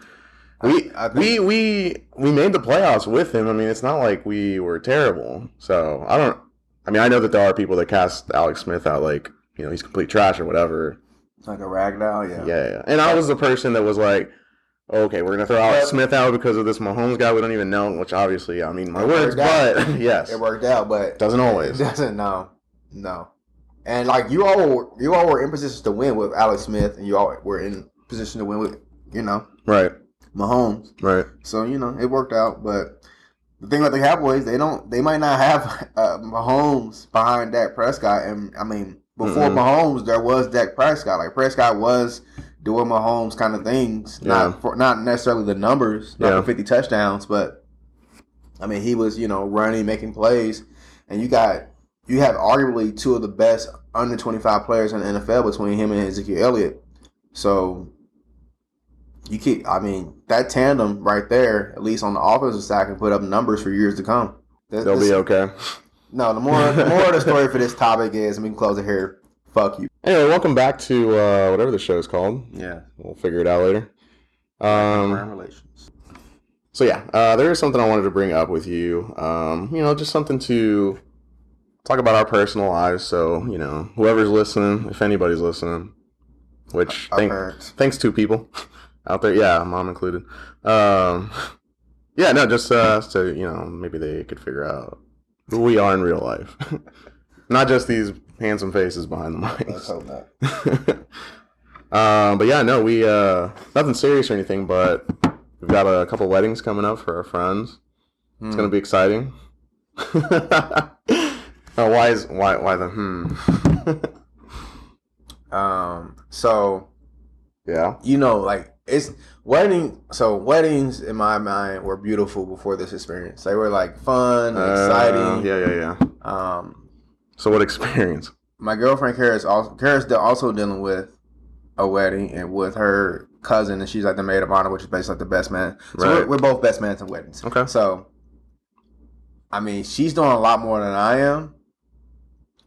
we 0.64 0.92
I 0.96 1.10
think- 1.10 1.20
we 1.20 1.40
we 1.40 1.96
we 2.18 2.32
made 2.32 2.54
the 2.54 2.60
playoffs 2.60 3.08
with 3.08 3.34
him. 3.34 3.48
I 3.48 3.54
mean, 3.54 3.68
it's 3.68 3.84
not 3.84 3.98
like 3.98 4.26
we 4.26 4.60
were 4.60 4.80
terrible. 4.80 5.50
So 5.60 6.04
I 6.08 6.18
don't. 6.18 6.38
I 6.86 6.92
mean, 6.92 7.02
I 7.02 7.08
know 7.10 7.20
that 7.20 7.32
there 7.32 7.48
are 7.48 7.54
people 7.54 7.76
that 7.76 7.88
cast 7.88 8.32
Alex 8.34 8.62
Smith 8.62 8.88
out 8.88 9.04
like 9.04 9.30
you 9.58 9.66
know 9.66 9.72
he's 9.72 9.84
complete 9.84 10.10
trash 10.10 10.40
or 10.40 10.46
whatever. 10.46 10.98
Like 11.46 11.60
a 11.60 11.68
rag 11.68 12.00
doll, 12.00 12.28
yeah. 12.28 12.44
Yeah, 12.46 12.70
yeah. 12.70 12.82
And 12.88 13.00
I 13.00 13.14
was 13.14 13.28
the 13.28 13.36
person 13.36 13.72
that 13.74 13.84
was 13.84 13.98
like, 13.98 14.30
okay, 14.92 15.22
we're 15.22 15.32
gonna 15.32 15.46
throw 15.46 15.58
Alex 15.62 15.90
Smith 15.90 16.12
out 16.12 16.32
because 16.34 16.58
of 16.58 16.66
this 16.66 16.80
Mahomes 16.80 17.18
guy 17.18 17.32
we 17.32 17.40
don't 17.40 17.54
even 17.54 17.70
know. 17.70 17.92
Which 17.92 18.12
obviously, 18.12 18.64
I 18.64 18.74
mean, 18.74 18.92
my 18.92 19.04
It 19.04 19.08
words, 19.08 19.36
but 19.36 19.88
yes, 20.00 20.30
It 20.32 20.40
worked 20.40 20.66
out, 20.66 20.90
but 20.90 21.20
doesn't 21.20 21.40
always. 21.40 21.78
doesn't. 21.78 22.18
No, 22.18 22.50
no. 22.92 23.30
And 23.88 24.08
like 24.08 24.30
you 24.30 24.46
all, 24.46 24.58
were, 24.70 24.88
you 25.00 25.16
all 25.16 25.26
were 25.28 25.42
in 25.44 25.50
positions 25.50 25.82
to 25.82 25.92
win 25.92 26.16
with 26.18 26.34
Alex 26.34 26.64
Smith, 26.64 26.98
and 26.98 27.08
you 27.08 27.18
all 27.18 27.36
were 27.44 27.62
in 27.62 27.90
position 28.10 28.40
to 28.40 28.46
win 28.46 28.60
with 28.60 28.78
you 29.14 29.22
know 29.22 29.48
Right, 29.66 29.92
Mahomes. 30.36 30.92
right. 31.02 31.26
So 31.44 31.64
you 31.64 31.80
know 31.80 31.98
it 32.00 32.06
worked 32.08 32.34
out. 32.34 32.64
But 32.64 33.02
the 33.62 33.68
thing 33.68 33.80
about 33.80 33.94
the 33.94 34.00
Cowboys, 34.00 34.44
they 34.46 34.58
don't, 34.58 34.92
they 34.92 35.02
might 35.02 35.18
not 35.22 35.40
have 35.40 35.90
uh, 35.96 36.18
Mahomes 36.20 37.10
behind 37.12 37.54
Dak 37.54 37.76
Prescott. 37.76 38.24
And 38.24 38.54
I 38.60 38.64
mean, 38.66 38.98
before 39.18 39.44
Mhm. 39.50 39.56
Mahomes, 39.56 40.06
there 40.06 40.22
was 40.22 40.48
Dak 40.48 40.76
Prescott. 40.76 41.20
Like 41.20 41.34
Prescott 41.34 41.78
was 41.80 42.22
doing 42.64 42.88
Mahomes 42.88 43.38
kind 43.38 43.56
of 43.56 43.64
things, 43.64 44.20
Yeah. 44.22 44.28
not 44.34 44.62
for 44.62 44.76
not 44.76 45.00
necessarily 45.02 45.46
the 45.46 45.56
numbers, 45.56 46.18
not 46.20 46.28
Yeah. 46.34 46.42
for 46.42 46.48
fifty 46.48 46.64
touchdowns, 46.64 47.26
but 47.26 47.64
I 48.60 48.68
mean, 48.68 48.82
he 48.82 48.96
was 48.96 49.18
you 49.18 49.30
know 49.30 49.46
running, 49.48 49.86
making 49.86 50.14
plays, 50.14 50.64
and 51.08 51.22
you 51.22 51.30
got 51.30 51.64
you 52.08 52.20
have 52.22 52.36
arguably 52.36 52.98
two 52.98 53.16
of 53.16 53.22
the 53.22 53.28
best 53.28 53.70
under 53.94 54.18
twenty 54.18 54.40
five 54.40 54.66
players 54.66 54.94
in 54.94 55.00
the 55.00 55.06
NFL 55.20 55.50
between 55.50 55.78
him 55.78 55.92
and 55.92 56.08
Ezekiel 56.08 56.44
Elliott. 56.44 56.84
So 57.34 57.90
you 59.30 59.38
keep, 59.40 59.68
I 59.68 59.80
mean, 59.80 60.14
that 60.28 60.50
tandem 60.50 61.04
right 61.04 61.28
there, 61.30 61.74
at 61.74 61.84
least 61.84 62.04
on 62.04 62.14
the 62.14 62.22
offensive 62.22 62.64
side, 62.64 62.88
can 62.88 62.96
put 62.96 63.12
up 63.12 63.22
numbers 63.22 63.62
for 63.62 63.70
years 63.72 63.96
to 63.96 64.04
come. 64.04 64.36
This- 64.70 64.86
They'll 64.86 64.98
this- 64.98 65.10
be 65.10 65.16
okay. 65.16 65.52
No, 66.12 66.34
the 66.34 66.40
more 66.40 66.72
the 66.72 66.86
more 66.90 67.12
the 67.12 67.20
story 67.20 67.48
for 67.50 67.58
this 67.58 67.76
topic 67.76 68.14
is, 68.14 68.38
and 68.38 68.44
we 68.44 68.50
can 68.50 68.58
close 68.58 68.78
it 68.78 68.86
here. 68.86 69.20
Fuck 69.54 69.80
you. 69.80 69.90
Anyway, 70.04 70.26
welcome 70.30 70.56
back 70.56 70.80
to 70.80 71.18
uh, 71.18 71.50
whatever 71.52 71.70
the 71.72 71.80
show 71.80 71.98
is 71.98 72.08
called. 72.08 72.46
Yeah. 72.54 72.82
We'll 72.98 73.16
figure 73.16 73.40
it 73.40 73.48
out 73.48 73.64
later. 73.64 73.92
Um, 74.62 75.12
relations. 75.30 75.92
So 76.72 76.84
yeah, 76.86 77.04
uh, 77.14 77.36
there 77.36 77.52
is 77.52 77.60
something 77.60 77.82
I 77.82 77.88
wanted 77.88 78.04
to 78.04 78.12
bring 78.12 78.32
up 78.32 78.48
with 78.50 78.68
you. 78.68 79.14
Um, 79.18 79.70
you 79.74 79.82
know, 79.82 79.94
just 79.96 80.12
something 80.12 80.40
to 80.40 80.98
talk 81.88 82.00
about 82.00 82.16
our 82.16 82.26
personal 82.26 82.70
lives. 82.70 83.04
So 83.04 83.46
you 83.46 83.58
know, 83.58 83.90
whoever's 83.96 84.30
listening, 84.30 84.90
if 84.90 85.02
anybody's 85.02 85.40
listening, 85.40 85.94
which 86.72 87.08
thank, 87.16 87.32
thanks 87.78 87.98
to 88.00 88.12
people 88.12 88.50
out 89.10 89.22
there, 89.22 89.34
yeah, 89.34 89.64
mom 89.64 89.88
included. 89.90 90.24
Um, 90.64 91.32
yeah, 92.16 92.32
no, 92.34 92.46
just 92.46 92.72
uh, 92.72 93.00
so 93.02 93.26
you 93.26 93.44
know, 93.48 93.66
maybe 93.66 93.98
they 93.98 94.24
could 94.24 94.40
figure 94.40 94.66
out 94.66 95.00
who 95.50 95.62
we 95.62 95.78
are 95.78 95.94
in 95.94 96.02
real 96.02 96.20
life, 96.20 96.58
not 97.50 97.68
just 97.68 97.88
these 97.88 98.12
handsome 98.40 98.72
faces 98.74 99.06
behind 99.06 99.36
the 99.36 99.66
Let's 99.68 99.88
hope 99.88 100.06
not. 100.06 100.28
um, 101.92 102.38
but 102.38 102.48
yeah, 102.48 102.62
no, 102.64 102.84
we 102.84 103.08
uh, 103.08 103.50
nothing 103.76 103.94
serious 103.94 104.30
or 104.30 104.34
anything, 104.34 104.66
but 104.68 105.06
we've 105.62 105.70
got 105.70 105.86
a 105.88 106.06
couple 106.06 106.28
weddings 106.28 106.62
coming 106.62 106.84
up 106.86 107.00
for 107.00 107.16
our 107.16 107.24
friends. 107.24 107.80
It's 108.42 108.54
Hmm. 108.54 108.58
gonna 108.58 108.70
be 108.70 108.78
exciting. 108.78 109.34
Oh, 111.78 111.90
why 111.90 112.10
is 112.10 112.26
why 112.28 112.58
why 112.58 112.76
the 112.76 112.88
hmm? 112.90 113.34
Um. 115.52 116.16
So 116.30 116.90
yeah, 117.66 117.96
you 118.04 118.18
know, 118.18 118.40
like 118.40 118.74
it's 118.86 119.12
wedding. 119.44 120.02
So 120.12 120.36
weddings, 120.36 121.02
in 121.02 121.16
my 121.16 121.38
mind, 121.38 121.84
were 121.84 121.98
beautiful 121.98 122.46
before 122.46 122.76
this 122.76 122.92
experience. 122.94 123.44
They 123.44 123.56
were 123.56 123.70
like 123.70 123.98
fun, 123.98 124.58
Uh, 124.58 124.72
exciting. 124.72 125.46
yeah, 125.46 125.66
yeah, 125.66 125.96
yeah. 126.02 126.08
Um. 126.22 126.90
So 127.38 127.50
what 127.52 127.62
experience? 127.62 128.32
my 128.60 128.76
girlfriend 128.76 129.16
Kara's 129.16 129.46
also 129.46 129.76
Kara's 129.76 130.12
also 130.12 130.52
dealing 130.52 130.82
with 130.82 131.16
a 131.78 131.88
wedding 131.88 132.32
and 132.32 132.52
with 132.52 132.74
her 132.76 133.30
cousin, 133.44 133.80
and 133.80 133.88
she's 133.90 134.04
like 134.04 134.16
the 134.16 134.24
maid 134.24 134.42
of 134.44 134.52
honor, 134.52 134.70
which 134.72 134.82
is 134.82 134.88
basically 134.88 135.14
like 135.14 135.20
the 135.20 135.26
best 135.28 135.52
man. 135.52 135.78
So 136.00 136.08
we're, 136.08 136.20
Right. 136.22 136.28
we're 136.30 136.38
both 136.40 136.62
best 136.62 136.82
men 136.82 136.98
in 136.98 137.06
weddings. 137.08 137.44
Okay. 137.46 137.68
So, 137.68 138.08
I 139.52 139.60
mean, 139.60 139.84
she's 139.84 140.14
doing 140.14 140.32
a 140.32 140.40
lot 140.40 140.60
more 140.60 140.80
than 140.82 140.92
I 140.92 141.20
am, 141.20 141.54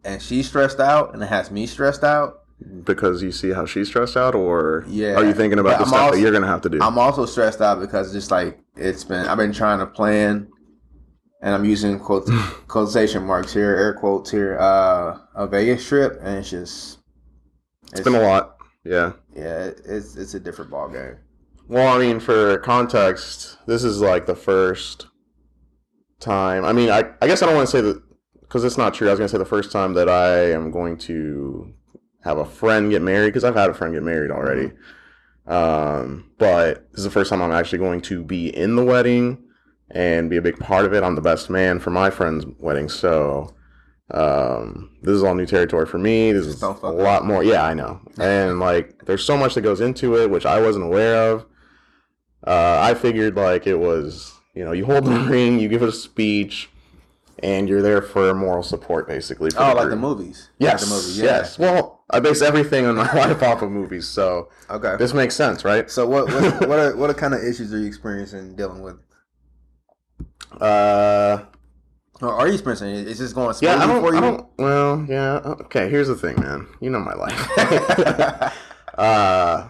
and 0.05 0.21
she's 0.23 0.49
stressed 0.49 0.81
out, 0.81 1.15
and 1.15 1.23
it 1.23 1.27
has 1.27 1.51
me 1.51 1.67
stressed 1.67 2.05
out. 2.05 2.37
because 2.85 3.23
you 3.23 3.33
see 3.33 3.53
how 3.53 3.65
she's 3.65 3.89
stressed 3.89 4.19
out, 4.19 4.35
or 4.35 4.85
Yeah. 4.87 5.15
are 5.15 5.25
you 5.25 5.33
thinking 5.33 5.59
about 5.59 5.79
the 5.79 5.85
I'm 5.85 5.89
stuff 5.89 6.01
also- 6.03 6.15
that 6.17 6.21
you're 6.21 6.31
gonna 6.31 6.47
have 6.47 6.61
to 6.61 6.69
do? 6.69 6.79
I'm 6.83 6.99
also 6.99 7.25
stressed 7.25 7.63
out 7.63 7.81
because 7.81 8.13
just 8.13 8.31
like 8.31 8.59
it's 8.77 9.03
been, 9.03 9.25
I've 9.27 9.39
been 9.39 9.53
trying 9.55 9.79
to 9.79 9.87
plan, 9.87 10.47
and 11.41 11.55
I'm 11.55 11.65
using 11.65 11.99
quote, 11.99 12.29
quotation 12.69 13.25
marks 13.25 13.55
here, 13.55 13.75
air 13.75 13.95
quotes 13.95 14.31
here, 14.31 14.59
uh, 14.61 15.17
a 15.35 15.47
Vegas 15.47 15.89
trip, 15.89 16.19
and 16.23 16.37
it's 16.37 16.51
just, 16.51 16.99
it's 17.93 18.03
been 18.03 18.15
a 18.15 18.21
lot. 18.21 18.57
Yeah. 18.85 19.13
yeah, 19.35 19.71
it's 19.87 20.17
it's 20.17 20.35
a 20.35 20.41
different 20.41 20.71
ball 20.71 20.91
game. 20.91 21.17
Well, 21.67 21.97
I 21.97 21.99
mean, 21.99 22.21
for 22.21 22.59
context, 22.59 23.57
this 23.67 23.83
is 23.85 24.03
like 24.03 24.27
the 24.27 24.37
first 24.37 25.07
time. 26.19 26.65
I 26.67 26.73
mean, 26.75 26.91
I, 26.91 27.05
I 27.23 27.27
guess 27.27 27.43
I 27.43 27.47
don't 27.47 27.55
want 27.55 27.69
to 27.69 27.73
say 27.73 27.81
that 27.81 28.03
because 28.51 28.65
it's 28.65 28.77
not 28.77 28.95
true. 28.95 29.07
I 29.07 29.13
was 29.13 29.21
going 29.21 29.29
to 29.29 29.33
say 29.33 29.39
the 29.39 29.45
first 29.45 29.71
time 29.71 29.95
that 29.95 30.09
I 30.09 30.51
am 30.51 30.73
going 30.73 30.99
to 30.99 31.73
have 32.25 32.37
a 32.37 32.45
friend 32.45 32.91
get 32.91 33.01
married 33.01 33.29
because 33.29 33.45
I've 33.45 33.55
had 33.55 33.71
a 33.71 33.75
friend 33.75 33.95
get 33.95 34.03
married 34.03 34.33
already. 34.33 34.73
Um, 35.47 36.33
but 36.37 36.91
this 36.91 36.99
is 36.99 37.05
the 37.05 37.13
first 37.13 37.31
time 37.31 37.43
I'm 37.43 37.53
actually 37.53 37.79
going 37.79 38.01
to 38.03 38.25
be 38.25 38.49
in 38.49 38.75
the 38.75 38.85
wedding 38.85 39.45
and 39.93 40.29
be 40.29 40.37
a 40.37 40.43
big 40.43 40.59
part 40.59 40.85
of 40.85 40.93
it. 40.93 41.05
I'm 41.05 41.15
the 41.15 41.21
best 41.21 41.49
man 41.49 41.79
for 41.79 41.91
my 41.91 42.11
friend's 42.11 42.45
wedding, 42.59 42.89
so 42.89 43.55
um, 44.11 44.97
this 45.01 45.15
is 45.15 45.23
all 45.23 45.37
new 45.37 45.47
territory 45.47 45.87
for 45.87 45.99
me. 45.99 46.33
This 46.33 46.47
is 46.47 46.61
a 46.61 46.71
lot 46.71 47.25
more. 47.25 47.45
Yeah, 47.45 47.65
I 47.65 47.75
know, 47.75 48.01
and 48.19 48.59
like 48.59 49.05
there's 49.07 49.25
so 49.25 49.37
much 49.37 49.55
that 49.55 49.61
goes 49.63 49.81
into 49.81 50.17
it, 50.17 50.29
which 50.29 50.45
I 50.45 50.61
wasn't 50.61 50.87
aware 50.87 51.31
of. 51.31 51.47
Uh, 52.45 52.81
I 52.83 52.95
figured 52.95 53.37
like 53.37 53.69
it 53.69 53.77
was, 53.77 54.33
you 54.55 54.65
know, 54.65 54.73
you 54.73 54.87
hold 54.87 55.05
the 55.05 55.11
ring, 55.31 55.61
you 55.61 55.69
give 55.69 55.83
it 55.83 55.89
a 55.89 55.93
speech, 55.93 56.69
and 57.43 57.69
you're 57.69 57.83
there 57.83 58.03
for 58.03 58.33
moral 58.35 58.63
support, 58.63 59.09
basically. 59.09 59.51
For 59.51 59.61
Oh, 59.61 59.69
the 59.71 59.75
like 59.75 59.91
the 59.91 59.97
movies. 59.97 60.51
Yes, 60.59 60.83
like 60.83 60.89
the 60.89 60.95
movies. 60.97 61.19
Yeah. 61.19 61.25
yes. 61.25 61.59
Well, 61.59 62.05
I 62.11 62.21
base 62.21 62.43
everything 62.43 62.87
on 62.87 62.97
my 62.97 63.13
life 63.15 63.43
off 63.43 63.63
of 63.63 63.71
movies, 63.71 64.07
so 64.09 64.49
Okay. 64.69 64.97
this 64.97 65.15
makes 65.15 65.35
sense, 65.37 65.65
right? 65.65 65.91
So 65.91 66.07
what 66.07 66.27
what 66.33 66.61
what 66.69 66.79
are, 66.79 66.97
what 66.97 67.11
are 67.11 67.15
kind 67.15 67.35
of 67.35 67.43
issues 67.43 67.73
are 67.75 67.79
you 67.79 67.87
experiencing 67.87 68.57
dealing 68.57 68.83
with? 68.83 68.97
Uh, 70.61 71.45
Or 72.21 72.35
are 72.35 72.47
you 72.49 72.55
experiencing? 72.55 72.89
Is 72.91 73.19
this 73.19 73.33
going 73.33 73.55
yeah, 73.63 73.77
I 73.77 73.87
don't, 73.87 74.01
for 74.03 74.15
I 74.17 74.21
don't. 74.21 74.47
Well, 74.59 75.07
yeah. 75.09 75.37
Okay, 75.67 75.89
here's 75.89 76.09
the 76.09 76.17
thing, 76.17 76.39
man. 76.41 76.67
You 76.81 76.91
know 76.91 76.99
my 77.01 77.15
life. 77.15 78.53
uh, 78.99 79.69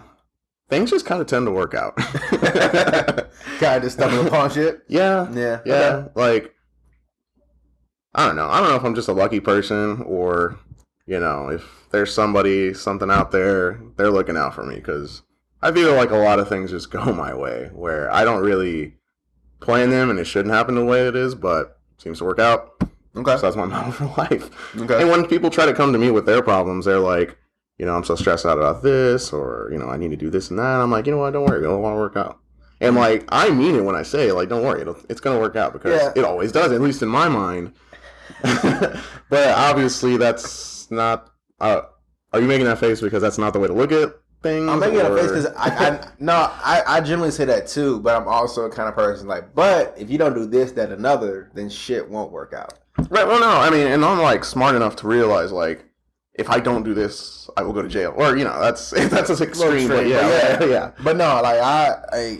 things 0.69 0.89
just 0.89 1.05
kind 1.05 1.21
of 1.21 1.27
tend 1.27 1.45
to 1.45 1.51
work 1.51 1.73
out. 1.75 1.95
kind 1.95 3.77
of 3.77 3.83
just 3.83 3.97
stumble 3.97 4.25
upon 4.27 4.49
shit. 4.49 4.83
yeah, 4.87 5.31
Yeah. 5.31 5.59
yeah. 5.65 5.73
Okay. 5.75 6.09
Like, 6.15 6.55
I 8.13 8.25
don't 8.25 8.35
know. 8.35 8.47
I 8.47 8.59
don't 8.59 8.69
know 8.69 8.75
if 8.75 8.83
I'm 8.83 8.95
just 8.95 9.07
a 9.07 9.13
lucky 9.13 9.39
person 9.39 10.01
or, 10.01 10.59
you 11.05 11.19
know, 11.19 11.49
if 11.49 11.63
there's 11.91 12.13
somebody, 12.13 12.73
something 12.73 13.09
out 13.09 13.31
there, 13.31 13.79
they're 13.95 14.11
looking 14.11 14.37
out 14.37 14.53
for 14.53 14.65
me 14.65 14.75
because 14.75 15.21
I 15.61 15.71
feel 15.71 15.95
like 15.95 16.11
a 16.11 16.17
lot 16.17 16.39
of 16.39 16.49
things 16.49 16.71
just 16.71 16.91
go 16.91 17.13
my 17.13 17.33
way 17.33 17.69
where 17.73 18.11
I 18.11 18.23
don't 18.23 18.43
really 18.43 18.95
plan 19.59 19.89
them 19.91 20.09
and 20.09 20.19
it 20.19 20.25
shouldn't 20.25 20.53
happen 20.53 20.75
the 20.75 20.85
way 20.85 21.07
it 21.07 21.15
is, 21.15 21.35
but 21.35 21.79
it 21.95 22.01
seems 22.01 22.17
to 22.19 22.25
work 22.25 22.39
out. 22.39 22.73
Okay. 23.15 23.35
So 23.35 23.41
that's 23.41 23.55
my 23.55 23.65
model 23.65 23.91
for 23.91 24.05
life. 24.21 24.75
Okay. 24.75 25.01
And 25.01 25.09
when 25.09 25.25
people 25.27 25.49
try 25.49 25.65
to 25.65 25.73
come 25.73 25.93
to 25.93 25.99
me 25.99 26.11
with 26.11 26.25
their 26.25 26.41
problems, 26.41 26.85
they're 26.85 26.99
like, 26.99 27.37
you 27.77 27.85
know, 27.85 27.95
I'm 27.95 28.03
so 28.03 28.15
stressed 28.15 28.45
out 28.45 28.59
about 28.59 28.83
this, 28.83 29.33
or 29.33 29.69
you 29.71 29.79
know, 29.79 29.87
I 29.87 29.97
need 29.97 30.11
to 30.11 30.17
do 30.17 30.29
this 30.29 30.49
and 30.51 30.59
that. 30.59 30.63
I'm 30.81 30.91
like, 30.91 31.07
you 31.07 31.11
know 31.13 31.17
what? 31.17 31.31
Don't 31.31 31.45
worry, 31.45 31.63
it'll 31.63 31.81
want 31.81 31.95
to 31.95 31.99
work 31.99 32.15
out. 32.15 32.39
And 32.79 32.95
mm-hmm. 32.95 32.97
like, 32.99 33.25
I 33.29 33.49
mean 33.49 33.75
it 33.75 33.83
when 33.83 33.95
I 33.95 34.03
say, 34.03 34.31
like, 34.31 34.49
don't 34.49 34.63
worry, 34.63 34.81
it'll, 34.81 34.97
it's 35.09 35.19
gonna 35.19 35.39
work 35.39 35.55
out 35.55 35.73
because 35.73 35.99
Yeah. 35.99 36.13
it 36.15 36.25
always 36.25 36.51
does, 36.51 36.71
at 36.71 36.81
least 36.81 37.01
in 37.01 37.09
my 37.09 37.27
mind. 37.27 37.73
but 39.29 39.49
obviously, 39.49 40.17
that's 40.17 40.89
not. 40.91 41.31
Uh, 41.59 41.81
are 42.33 42.39
you 42.39 42.47
making 42.47 42.65
that 42.65 42.79
face 42.79 43.01
because 43.01 43.21
that's 43.21 43.37
not 43.37 43.53
the 43.53 43.59
way 43.59 43.67
to 43.67 43.73
look 43.73 43.91
at 43.91 44.13
things? 44.41 44.69
I'm 44.69 44.79
making 44.79 44.99
a 45.01 45.09
or- 45.09 45.17
face 45.17 45.27
because 45.27 45.45
I, 45.57 45.89
I 45.89 46.07
no, 46.19 46.33
I, 46.33 46.83
I 46.87 47.01
generally 47.01 47.31
say 47.31 47.45
that 47.45 47.67
too, 47.67 47.99
but 47.99 48.15
I'm 48.15 48.27
also 48.27 48.65
a 48.65 48.69
kind 48.69 48.89
of 48.89 48.95
person 48.95 49.27
like, 49.27 49.53
but 49.53 49.93
if 49.97 50.09
you 50.09 50.17
don't 50.17 50.33
do 50.33 50.45
this, 50.45 50.71
that, 50.73 50.91
another, 50.91 51.51
then 51.53 51.69
shit 51.69 52.09
won't 52.09 52.31
work 52.31 52.53
out. 52.53 52.79
Right. 53.09 53.25
Well, 53.25 53.39
no. 53.39 53.49
I 53.49 53.69
mean, 53.69 53.87
and 53.87 54.03
I'm 54.03 54.19
like 54.19 54.43
smart 54.43 54.75
enough 54.75 54.95
to 54.97 55.07
realize 55.07 55.51
like 55.51 55.85
if 56.33 56.49
I 56.49 56.59
don't 56.59 56.83
do 56.83 56.93
this, 56.93 57.49
I 57.57 57.63
will 57.63 57.73
go 57.73 57.81
to 57.81 57.87
jail. 57.87 58.13
Or 58.15 58.37
you 58.37 58.43
know, 58.43 58.59
that's 58.59 58.89
that's 59.09 59.29
an 59.29 59.47
extreme. 59.47 59.87
But 59.87 60.07
yeah, 60.07 60.57
but 60.57 60.67
yeah, 60.67 60.73
yeah. 60.73 60.91
But 61.03 61.17
no, 61.17 61.41
like 61.41 61.59
I, 61.59 61.95
I, 62.11 62.39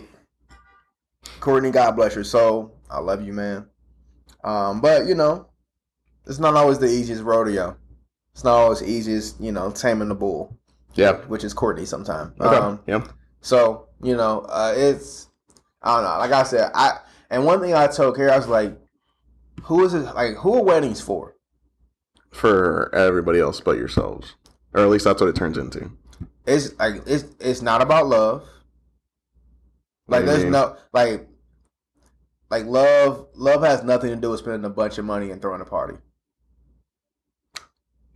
Courtney, 1.40 1.70
God 1.70 1.92
bless 1.92 2.14
her 2.14 2.24
soul. 2.24 2.76
I 2.90 3.00
love 3.00 3.24
you, 3.24 3.32
man. 3.32 3.66
Um, 4.44 4.80
but 4.80 5.06
you 5.06 5.14
know, 5.14 5.48
it's 6.26 6.38
not 6.38 6.54
always 6.54 6.78
the 6.78 6.86
easiest 6.86 7.22
rodeo. 7.22 7.76
It's 8.34 8.44
not 8.44 8.54
always 8.54 8.80
the 8.80 8.88
easiest, 8.90 9.40
you 9.40 9.52
know, 9.52 9.70
taming 9.70 10.08
the 10.08 10.14
bull, 10.14 10.56
Yeah. 10.94 11.16
which 11.26 11.44
is 11.44 11.52
Courtney 11.52 11.84
sometimes. 11.84 12.32
Okay. 12.40 12.56
Um, 12.56 12.80
yeah. 12.86 13.06
So 13.40 13.88
you 14.02 14.16
know, 14.16 14.40
uh, 14.48 14.72
it's 14.76 15.28
I 15.82 15.94
don't 15.96 16.04
know. 16.04 16.18
Like 16.18 16.32
I 16.32 16.42
said, 16.44 16.70
I 16.74 16.98
and 17.30 17.44
one 17.44 17.60
thing 17.60 17.74
I 17.74 17.86
told 17.88 18.16
Carrie, 18.16 18.30
I 18.30 18.36
was 18.36 18.48
like, 18.48 18.76
"Who 19.64 19.84
is 19.84 19.94
it? 19.94 20.00
Like, 20.14 20.36
who 20.36 20.54
are 20.54 20.62
weddings 20.62 21.00
for?" 21.00 21.34
For 22.30 22.92
everybody 22.94 23.40
else 23.40 23.60
but 23.60 23.76
yourselves, 23.76 24.34
or 24.72 24.82
at 24.82 24.88
least 24.88 25.04
that's 25.04 25.20
what 25.20 25.28
it 25.28 25.36
turns 25.36 25.58
into. 25.58 25.90
It's 26.46 26.76
like 26.78 27.02
it's 27.06 27.24
it's 27.40 27.62
not 27.62 27.82
about 27.82 28.06
love. 28.06 28.44
Like 30.08 30.24
there's 30.24 30.44
no 30.44 30.76
like 30.92 31.28
like 32.50 32.64
love 32.66 33.26
love 33.34 33.62
has 33.62 33.82
nothing 33.84 34.10
to 34.10 34.16
do 34.16 34.30
with 34.30 34.40
spending 34.40 34.64
a 34.64 34.70
bunch 34.70 34.98
of 34.98 35.04
money 35.04 35.30
and 35.30 35.40
throwing 35.42 35.60
a 35.60 35.64
party. 35.64 35.94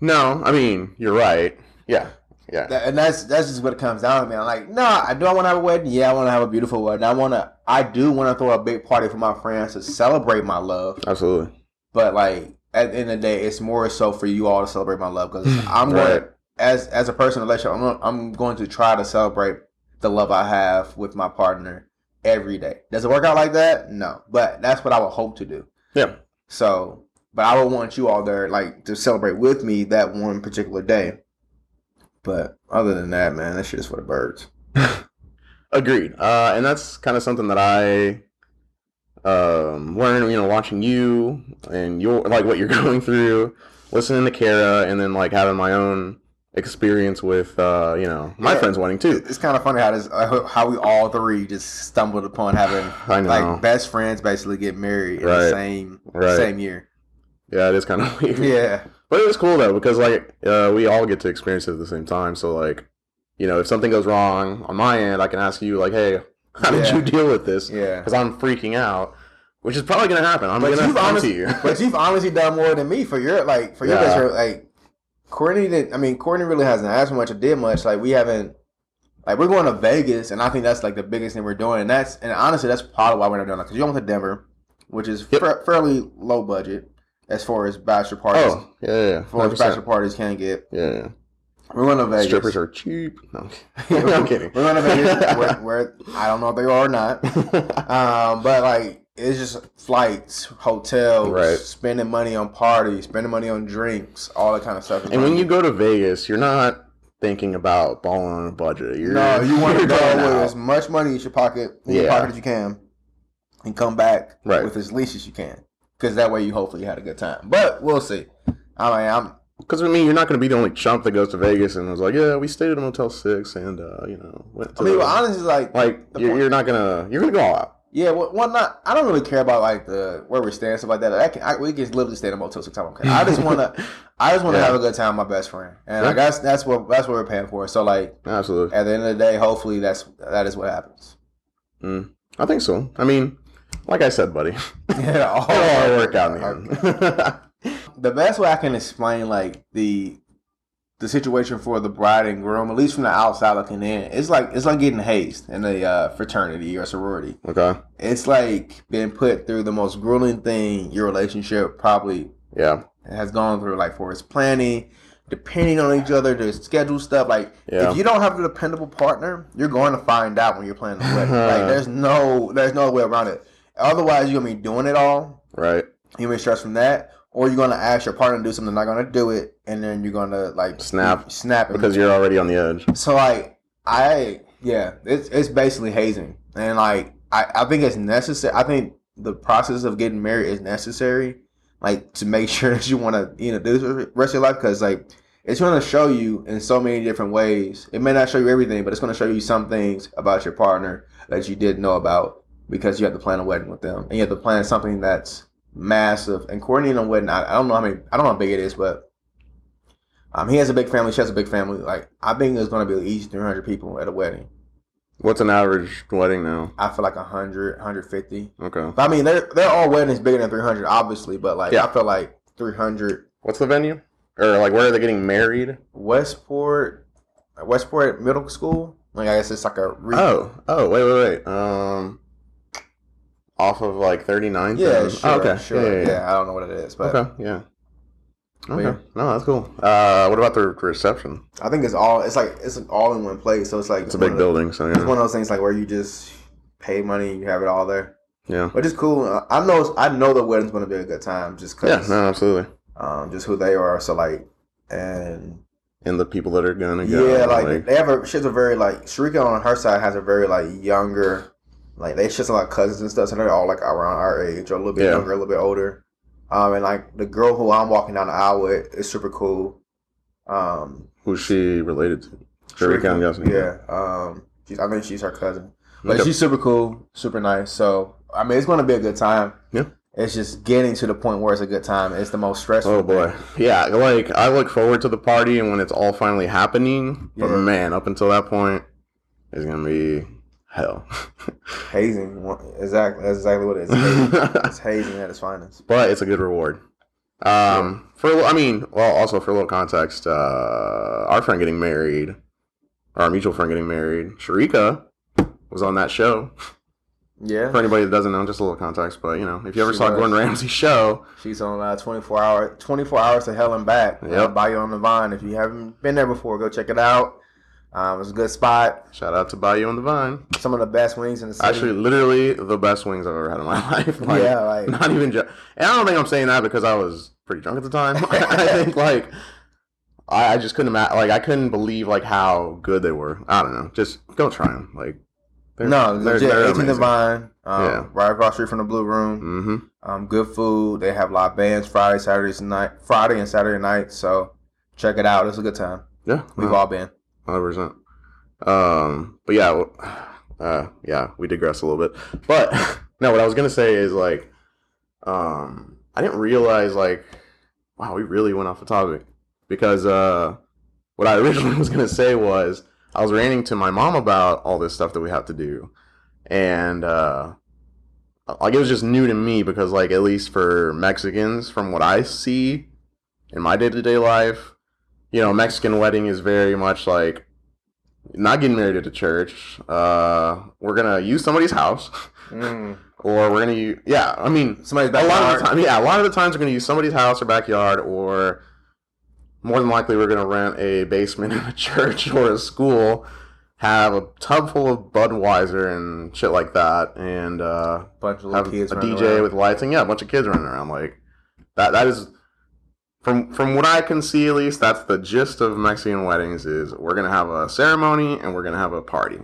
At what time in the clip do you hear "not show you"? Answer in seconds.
198.12-198.48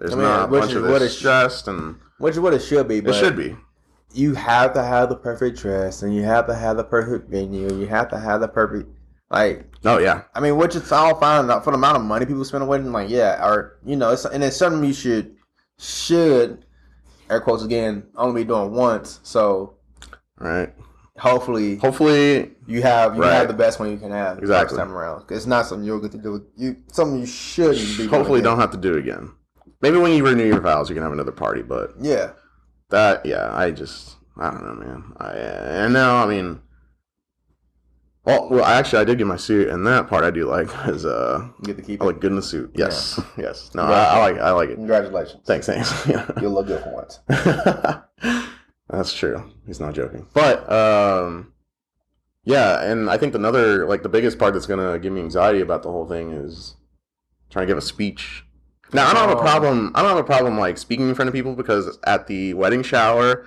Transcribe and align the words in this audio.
There's 0.00 0.12
I 0.12 0.16
mean, 0.16 0.24
not 0.24 0.48
a 0.48 0.50
which 0.50 0.60
bunch 0.62 0.72
is 0.72 0.78
of 0.78 0.88
what 0.90 0.98
this 0.98 1.14
it- 1.14 1.18
stressed 1.18 1.68
and 1.68 1.94
which 2.18 2.32
is 2.32 2.40
what 2.40 2.52
it 2.52 2.58
should 2.58 2.88
be. 2.88 2.98
But 3.00 3.14
it 3.14 3.18
should 3.20 3.36
be. 3.36 3.56
you 4.12 4.34
have 4.34 4.74
to 4.74 4.82
have 4.82 5.08
the 5.08 5.14
perfect 5.14 5.56
dress 5.56 6.02
and 6.02 6.12
you 6.16 6.24
have 6.24 6.48
to 6.48 6.54
have 6.56 6.76
the 6.76 6.82
perfect 6.82 7.30
venue 7.30 7.68
and 7.68 7.80
you 7.80 7.86
have 7.86 8.08
to 8.08 8.18
have 8.18 8.40
the 8.40 8.48
perfect 8.48 8.90
Like, 9.30 9.66
Oh 9.84 9.98
yeah, 9.98 10.22
I 10.34 10.40
mean, 10.40 10.56
which 10.56 10.74
it's 10.74 10.90
all 10.90 11.14
fine 11.20 11.46
for 11.62 11.70
the 11.70 11.78
amount 11.78 11.98
of 11.98 12.02
money 12.02 12.26
people 12.26 12.44
spend 12.44 12.64
on 12.64 12.68
wedding. 12.68 12.90
Like, 12.90 13.08
yeah, 13.08 13.40
or 13.46 13.78
you 13.84 13.94
know, 13.94 14.10
it's 14.10 14.24
and 14.24 14.42
it's 14.42 14.56
something 14.56 14.82
you 14.82 14.92
should 14.92 15.36
should 15.78 16.64
air 17.30 17.40
quotes 17.40 17.62
again 17.62 18.02
only 18.16 18.42
be 18.42 18.48
doing 18.48 18.72
once. 18.72 19.20
So 19.22 19.74
right. 20.38 20.74
Hopefully 21.18 21.76
Hopefully, 21.76 22.52
you 22.66 22.82
have 22.82 23.16
you 23.16 23.22
Right. 23.22 23.32
have 23.34 23.48
the 23.48 23.54
best 23.54 23.78
one 23.80 23.90
you 23.90 23.96
can 23.98 24.10
have 24.10 24.38
Exactly. 24.38 24.76
time 24.78 24.92
around. 24.92 25.24
It's 25.30 25.46
not 25.46 25.66
something 25.66 25.84
you're 25.86 26.00
get 26.00 26.12
to 26.12 26.18
do. 26.18 26.46
You 26.56 26.76
something 26.92 27.20
you 27.20 27.26
shouldn't 27.26 27.98
be. 27.98 28.06
hopefully 28.06 28.40
don't 28.42 28.58
have 28.58 28.70
to 28.72 28.76
do 28.78 28.96
again. 28.96 29.30
Maybe 29.82 29.98
when 29.98 30.12
you 30.12 30.24
renew 30.24 30.46
your 30.46 30.60
vows, 30.60 30.88
you 30.88 30.94
can 30.94 31.02
have 31.02 31.12
another 31.12 31.32
party. 31.32 31.62
But 31.62 31.94
Yeah, 32.00 32.30
that, 32.90 33.24
yeah, 33.26 33.50
I 33.54 33.70
just, 33.70 34.16
I 34.38 34.50
don't 34.50 34.64
know, 34.64 34.74
man. 34.86 35.12
I 35.18 35.30
and 35.32 35.92
now, 35.92 36.22
I 36.22 36.26
mean, 36.26 36.60
well, 38.24 38.48
well, 38.50 38.64
actually, 38.64 39.00
I 39.02 39.04
did 39.04 39.18
get 39.18 39.26
my 39.28 39.36
suit, 39.36 39.68
and 39.68 39.86
that 39.86 40.08
part 40.08 40.24
I 40.24 40.30
do 40.32 40.46
like 40.46 40.68
is 40.88 41.04
uh, 41.06 41.46
you 41.60 41.64
get 41.66 41.76
to 41.76 41.82
keep 41.82 42.02
I 42.02 42.06
look 42.06 42.20
good 42.20 42.32
in 42.32 42.36
the 42.36 42.42
suit. 42.42 42.72
Yes, 42.74 43.20
yes. 43.38 43.70
No, 43.74 43.82
I, 43.82 44.02
I 44.04 44.18
like, 44.18 44.38
I 44.40 44.50
like 44.50 44.70
it. 44.70 44.74
Congratulations. 44.76 45.42
Thanks, 45.46 45.66
thanks. 45.66 46.06
Yeah. 46.08 46.28
You'll 46.40 46.52
look 46.52 46.66
good 46.66 46.82
for 46.82 46.92
once. 46.92 47.20
That's 48.96 49.12
true. 49.12 49.44
He's 49.66 49.78
not 49.80 49.94
joking. 49.94 50.26
But 50.32 50.70
um 50.72 51.52
yeah, 52.44 52.82
and 52.82 53.10
I 53.10 53.16
think 53.18 53.34
another 53.34 53.86
like 53.86 54.02
the 54.02 54.08
biggest 54.08 54.38
part 54.38 54.54
that's 54.54 54.66
gonna 54.66 54.98
give 54.98 55.12
me 55.12 55.20
anxiety 55.20 55.60
about 55.60 55.82
the 55.82 55.90
whole 55.90 56.06
thing 56.06 56.32
is 56.32 56.76
trying 57.50 57.66
to 57.66 57.70
give 57.70 57.78
a 57.78 57.82
speech. 57.82 58.44
Now 58.92 59.08
I 59.08 59.12
don't 59.14 59.28
have 59.28 59.36
a 59.36 59.40
Oh. 59.40 59.42
problem 59.42 59.92
I 59.94 60.00
don't 60.02 60.10
have 60.10 60.18
a 60.18 60.24
problem 60.24 60.58
like 60.58 60.78
speaking 60.78 61.08
in 61.08 61.14
front 61.14 61.28
of 61.28 61.34
people 61.34 61.54
because 61.54 61.98
at 62.06 62.26
the 62.26 62.54
wedding 62.54 62.82
shower 62.82 63.46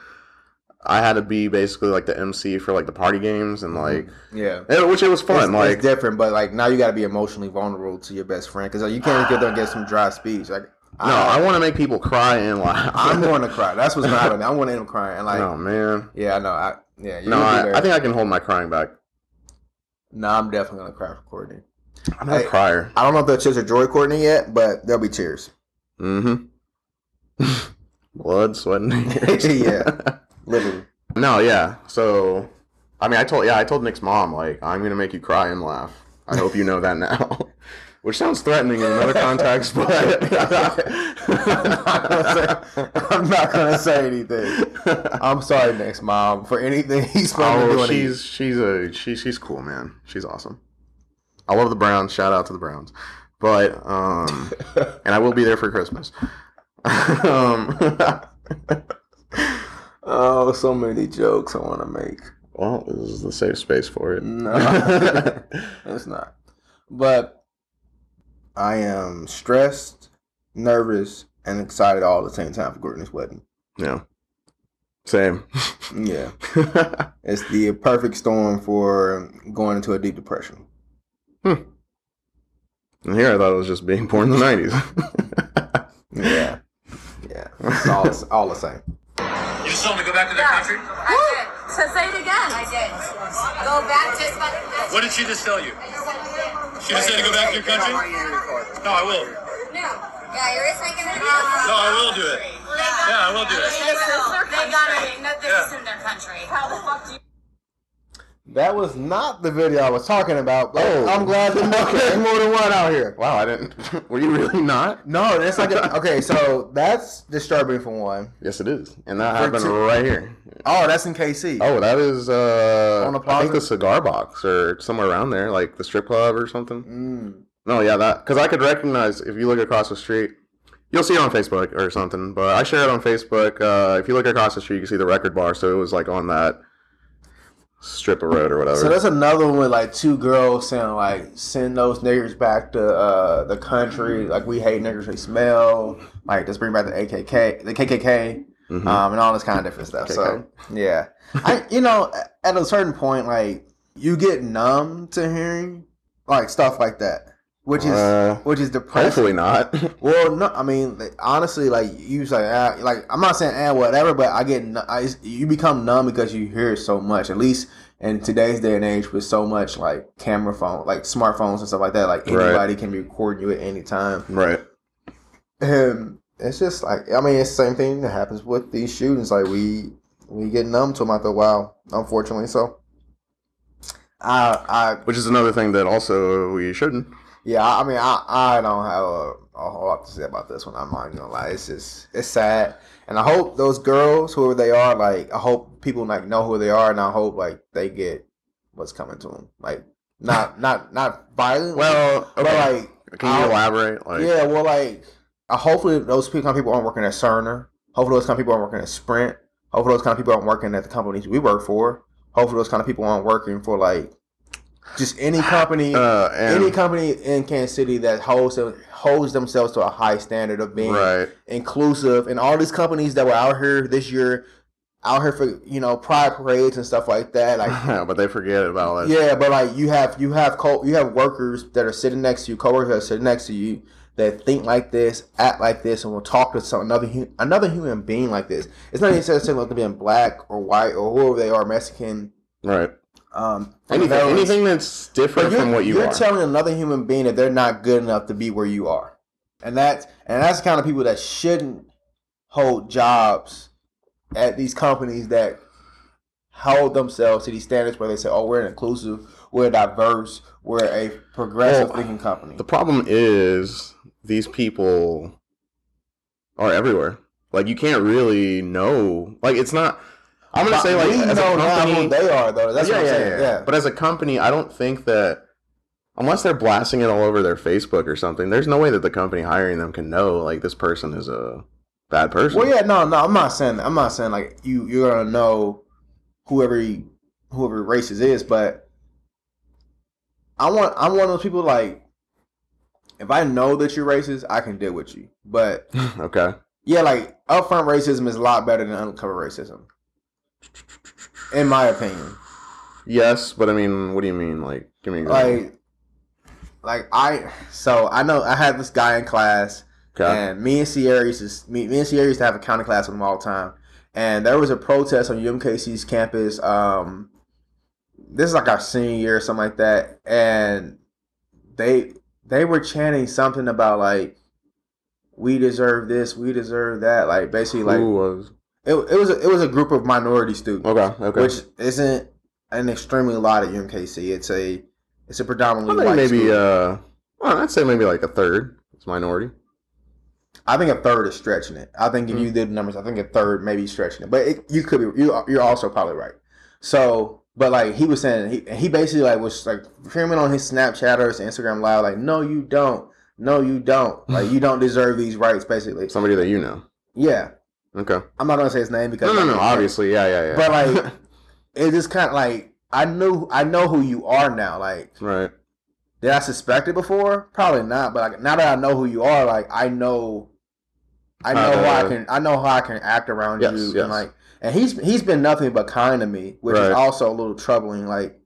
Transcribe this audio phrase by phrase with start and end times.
[0.86, 4.08] I had to be basically like the MC for like the party games and like
[4.34, 4.60] Yeah.
[4.86, 5.36] which it was fun.
[5.38, 5.44] Mm-hmm.
[5.46, 8.24] It's, like it's different, but like now you got to be emotionally vulnerable to your
[8.24, 10.50] best friend because you can't get there and get some dry speech.
[10.50, 12.92] Like, no, I want to make people cry and laugh.
[12.94, 13.74] I'm going to cry.
[13.76, 14.42] That's what's gonna happen.
[14.42, 15.18] I want to end up crying.
[15.18, 16.10] And like, oh man.
[16.14, 16.52] yeah, I know.
[16.52, 17.78] I yeah, you No, I.
[17.78, 18.90] I think I can hold my crying back.
[20.12, 21.62] No, I'm definitely gonna cry for Courtney.
[22.20, 22.46] I'm not Hey.
[22.46, 22.92] a crier.
[22.96, 25.52] I don't know if the tears are joy Courtney yet, but there'll be tears.
[26.00, 26.46] Mm-hmm.
[28.16, 29.46] Blood, sweat, and tears.
[29.46, 30.18] Yeah.
[30.46, 30.84] Literally.
[31.16, 31.76] No, yeah.
[31.88, 32.50] So,
[33.00, 35.50] I mean, I told yeah, I told Nick's mom like I'm gonna make you cry
[35.50, 35.92] and laugh.
[36.28, 37.38] I hope you know that now.
[38.02, 39.92] Which sounds threatening in another context, but
[43.12, 44.66] I'm not gonna say anything.
[45.22, 49.38] I'm sorry, Nick's mom, for anything he's planning to oh, she's she's a she, she's
[49.38, 49.96] cool, man.
[50.06, 50.62] She's awesome.
[51.50, 52.14] I love the Browns.
[52.14, 52.94] Shout out to the Browns.
[53.40, 54.52] But um,
[55.06, 56.14] and I will be there for Christmas.
[56.86, 57.78] um,
[60.04, 62.22] oh, so many jokes I want to make.
[62.54, 64.24] well, this is the safe space for it.
[64.24, 64.56] No,
[65.86, 66.36] it's not.
[66.90, 67.39] But
[68.60, 70.10] I am stressed,
[70.54, 73.42] nervous, and excited all at the same time for Courtney's wedding.
[73.78, 74.02] yeah.
[75.06, 75.46] Same.
[75.96, 76.32] Yeah,
[77.24, 80.68] it's the perfect storm for going into a deep depression.
[81.44, 81.64] Hmm.
[83.06, 84.74] And here I thought it was just being born in the nineties.
[86.12, 86.60] Yeah,
[87.30, 88.82] yeah, it's all, it's all the same.
[89.20, 90.78] You just told them to go back to their country?
[90.82, 91.46] I did.
[91.70, 92.50] So say it again.
[92.50, 92.90] I did.
[93.64, 95.72] Go back to What did she just tell you?
[96.82, 97.94] She just said to go back to your country?
[97.94, 99.26] No, I will.
[99.76, 99.90] No.
[100.32, 101.20] Yeah, you're just making it.
[101.20, 102.40] No, I will do it.
[102.70, 103.72] Yeah, I will do it.
[104.52, 105.42] They got it.
[105.42, 105.66] This Yeah.
[105.68, 106.40] isn't their country.
[106.48, 107.29] How the fuck do you?
[108.54, 110.74] That was not the video I was talking about.
[110.74, 111.08] But Oh.
[111.08, 113.16] I'm glad there's more, there's more than one out here.
[113.18, 113.74] wow, I didn't.
[114.10, 115.08] Were you really not?
[115.08, 116.20] No, that's like a, okay.
[116.22, 118.32] So that's disturbing for one.
[118.42, 120.36] Yes, it is, and that For happened two- right here.
[120.66, 121.60] Oh, that's in KC.
[121.62, 125.52] Oh, that is uh, On the I think the cigar box or somewhere around there,
[125.52, 126.84] like the strip club or something.
[126.84, 127.44] Mm.
[127.66, 130.32] No, yeah, that because I could recognize if you look across the street.
[130.92, 133.62] You'll see it on Facebook or something, but I share it on Facebook.
[133.62, 135.54] Uh, if you look across the street, you can see the record bar.
[135.54, 136.60] So it was like on that
[137.82, 138.78] strip of road or whatever.
[138.78, 142.86] So that's another one with like two girls saying like send those niggers back to
[142.86, 144.26] uh, the country.
[144.28, 146.00] Like we hate niggers, they smell.
[146.26, 148.86] Like let's bring back the AKK, the KKK, Mhm.
[148.86, 150.10] um, and all this kind of different stuff.
[150.10, 152.12] So yeah, I you know
[152.44, 153.66] at a certain point like
[153.96, 155.86] you get numb to hearing
[156.28, 157.22] like stuff like that,
[157.64, 159.04] which is Uh, which is depressing.
[159.06, 159.74] Hopefully not.
[160.02, 163.74] Well, no, I mean, like, honestly, like you say, ah, like I'm not saying ah,
[163.74, 167.30] whatever, but I get, I, you become numb because you hear so much.
[167.30, 167.68] At least
[168.00, 171.82] in today's day and age, with so much like camera phone, like smartphones and stuff
[171.82, 172.48] like that, like Right.
[172.48, 174.24] anybody can be recording you at any time.
[174.30, 174.62] right.
[175.62, 179.30] And it's just like, I mean, it's the same thing that happens with these shootings.
[179.32, 179.92] Like we,
[180.30, 182.48] we get numb to them after a while, unfortunately.
[182.48, 182.78] So,
[184.22, 187.08] I, I, Which is another thing that also we shouldn't.
[187.46, 190.66] Yeah, I mean, I, I don't have a, a whole lot to say about this
[190.66, 190.76] one.
[190.76, 191.50] I'm not gonna lie.
[191.50, 192.76] It's just it's sad,
[193.08, 196.58] and I hope those girls, whoever they are, like I hope people like know who
[196.58, 198.26] they are, and I hope like they get
[198.74, 199.50] what's coming to them.
[199.60, 199.84] Like
[200.20, 201.78] not not not violent.
[201.78, 204.06] Well, but like Can you I'll- elaborate?
[204.06, 205.06] Like, yeah, well, like
[205.50, 207.68] uh, hopefully those people, kind of people aren't working at Cerner.
[207.94, 209.36] Hopefully those kind of people aren't working at Sprint.
[209.72, 212.04] Hopefully those kind of people aren't working at the companies we work for.
[212.34, 214.12] Hopefully those kind of people aren't working for like
[214.98, 218.60] just any company uh, any company in Kansas City that holds
[218.92, 221.30] holds themselves to a high standard of being right.
[221.48, 224.46] inclusive, and all these companies that were out here this year,
[225.04, 228.66] out here for you know pride parades and stuff like that, like but they forget
[228.66, 229.10] about that.
[229.10, 232.46] yeah, but like you have you have co- you have workers that are sitting next
[232.46, 233.82] to you, coworkers that are sitting next to you
[234.16, 237.70] that think like this, act like this, and will talk to some another hu- another
[237.70, 238.68] human being like this.
[238.92, 242.34] It's not even necessarily about them being black or white or whoever they are, Mexican,
[242.64, 242.92] Right.
[243.32, 246.00] Um, Anything, anything that's different from what you are.
[246.00, 246.14] you're are.
[246.14, 249.18] telling another human being that they're not good enough to be where you are,
[249.64, 251.86] and that's and that's the kind of people that shouldn't
[252.48, 253.70] hold jobs
[254.36, 255.60] at these companies that
[256.52, 261.10] hold themselves to these standards where they say, "Oh, we're inclusive, we're diverse, we're a
[261.36, 265.40] progressive Well, thinking company." the problem is these people
[266.58, 267.20] are everywhere.
[267.52, 269.36] Like you can't really know.
[269.44, 270.00] Like it's not.
[270.54, 272.74] I'm gonna say like we as know a now company, who they are, though.
[272.74, 273.32] That's yeah, what I'm yeah, saying.
[273.32, 275.44] yeah, Yeah, But as a company, I don't think that
[276.18, 279.10] unless they're blasting it all over their Facebook or something, there's no way that the
[279.10, 281.64] company hiring them can know like this person is a
[282.10, 282.60] bad person.
[282.60, 285.84] Well, yeah, no, no, I'm not saying I'm not saying like you you're gonna know
[286.48, 287.06] whoever he,
[287.52, 288.90] whoever racist is, but
[290.58, 292.04] I want I'm one of those people like
[293.20, 295.30] if I know that you're racist, I can deal with you.
[295.46, 296.54] But okay.
[296.86, 299.84] yeah, like upfront racism is a lot better than undercover racism,
[301.54, 302.36] in my opinion.
[303.06, 304.62] Yes, but I mean, what do you mean?
[304.62, 305.64] Like, give me example.
[305.64, 305.80] Like,
[306.84, 309.84] like I so I know I had this guy in class.
[310.20, 310.52] okay.
[310.52, 312.86] And me and Sierra used to me, me and Sierra used to have a counting
[312.86, 313.74] class with him all the time.
[314.14, 316.60] And there was a protest on UMKC's campus.
[316.62, 317.30] Um,
[318.18, 320.20] this is like our senior year or something like that.
[320.26, 321.00] And
[321.76, 322.14] they
[322.46, 324.38] they were chanting something about like
[325.36, 327.28] we deserve this, we deserve that.
[327.28, 328.52] Like basically like Who was?
[328.86, 331.24] It, it was a, it was a group of minority students, Okay.
[331.24, 331.42] Okay.
[331.42, 332.30] which isn't
[332.72, 334.30] an extremely lot at UMKC.
[334.30, 334.82] It's a
[335.28, 336.40] it's a predominantly think white maybe.
[336.40, 336.52] school.
[336.54, 336.98] Uh,
[337.40, 338.80] well, I'd say maybe like a third.
[338.94, 339.52] It's minority.
[340.68, 341.92] I think a third is stretching it.
[342.00, 342.46] I think if Mm-hmm.
[342.46, 344.30] you did the numbers, I think a third maybe stretching it.
[344.32, 346.34] But it, you could be you you're also probably right.
[346.82, 350.70] So, but like he was saying, he he basically like was like filming on his
[350.72, 354.80] Snapchat or his Instagram live, like, no, you don't, no, you don't, like you don't
[354.80, 356.10] deserve these rights, basically.
[356.10, 356.84] Somebody that you know.
[357.16, 357.52] Yeah,
[357.96, 358.20] Okay.
[358.40, 359.54] I'm not gonna say his name because No, no, no.
[359.54, 360.56] like, Obviously, yeah, yeah, yeah.
[360.56, 360.72] But
[361.04, 361.14] like,
[361.76, 364.80] it just kind of like I knew I know who you are now.
[364.80, 365.52] Like, right.
[366.22, 367.50] did I suspect it before?
[367.54, 368.14] Probably not.
[368.14, 370.50] But like now that I know who you are, like I know,
[371.44, 372.26] I know How how I can.
[372.30, 373.86] I know how I can act around Yes, you.
[373.88, 373.96] yes.
[373.96, 377.34] And like, and he's he's been nothing but kind to me, which is also a
[377.34, 378.06] little troubling.
[378.08, 378.39] Like,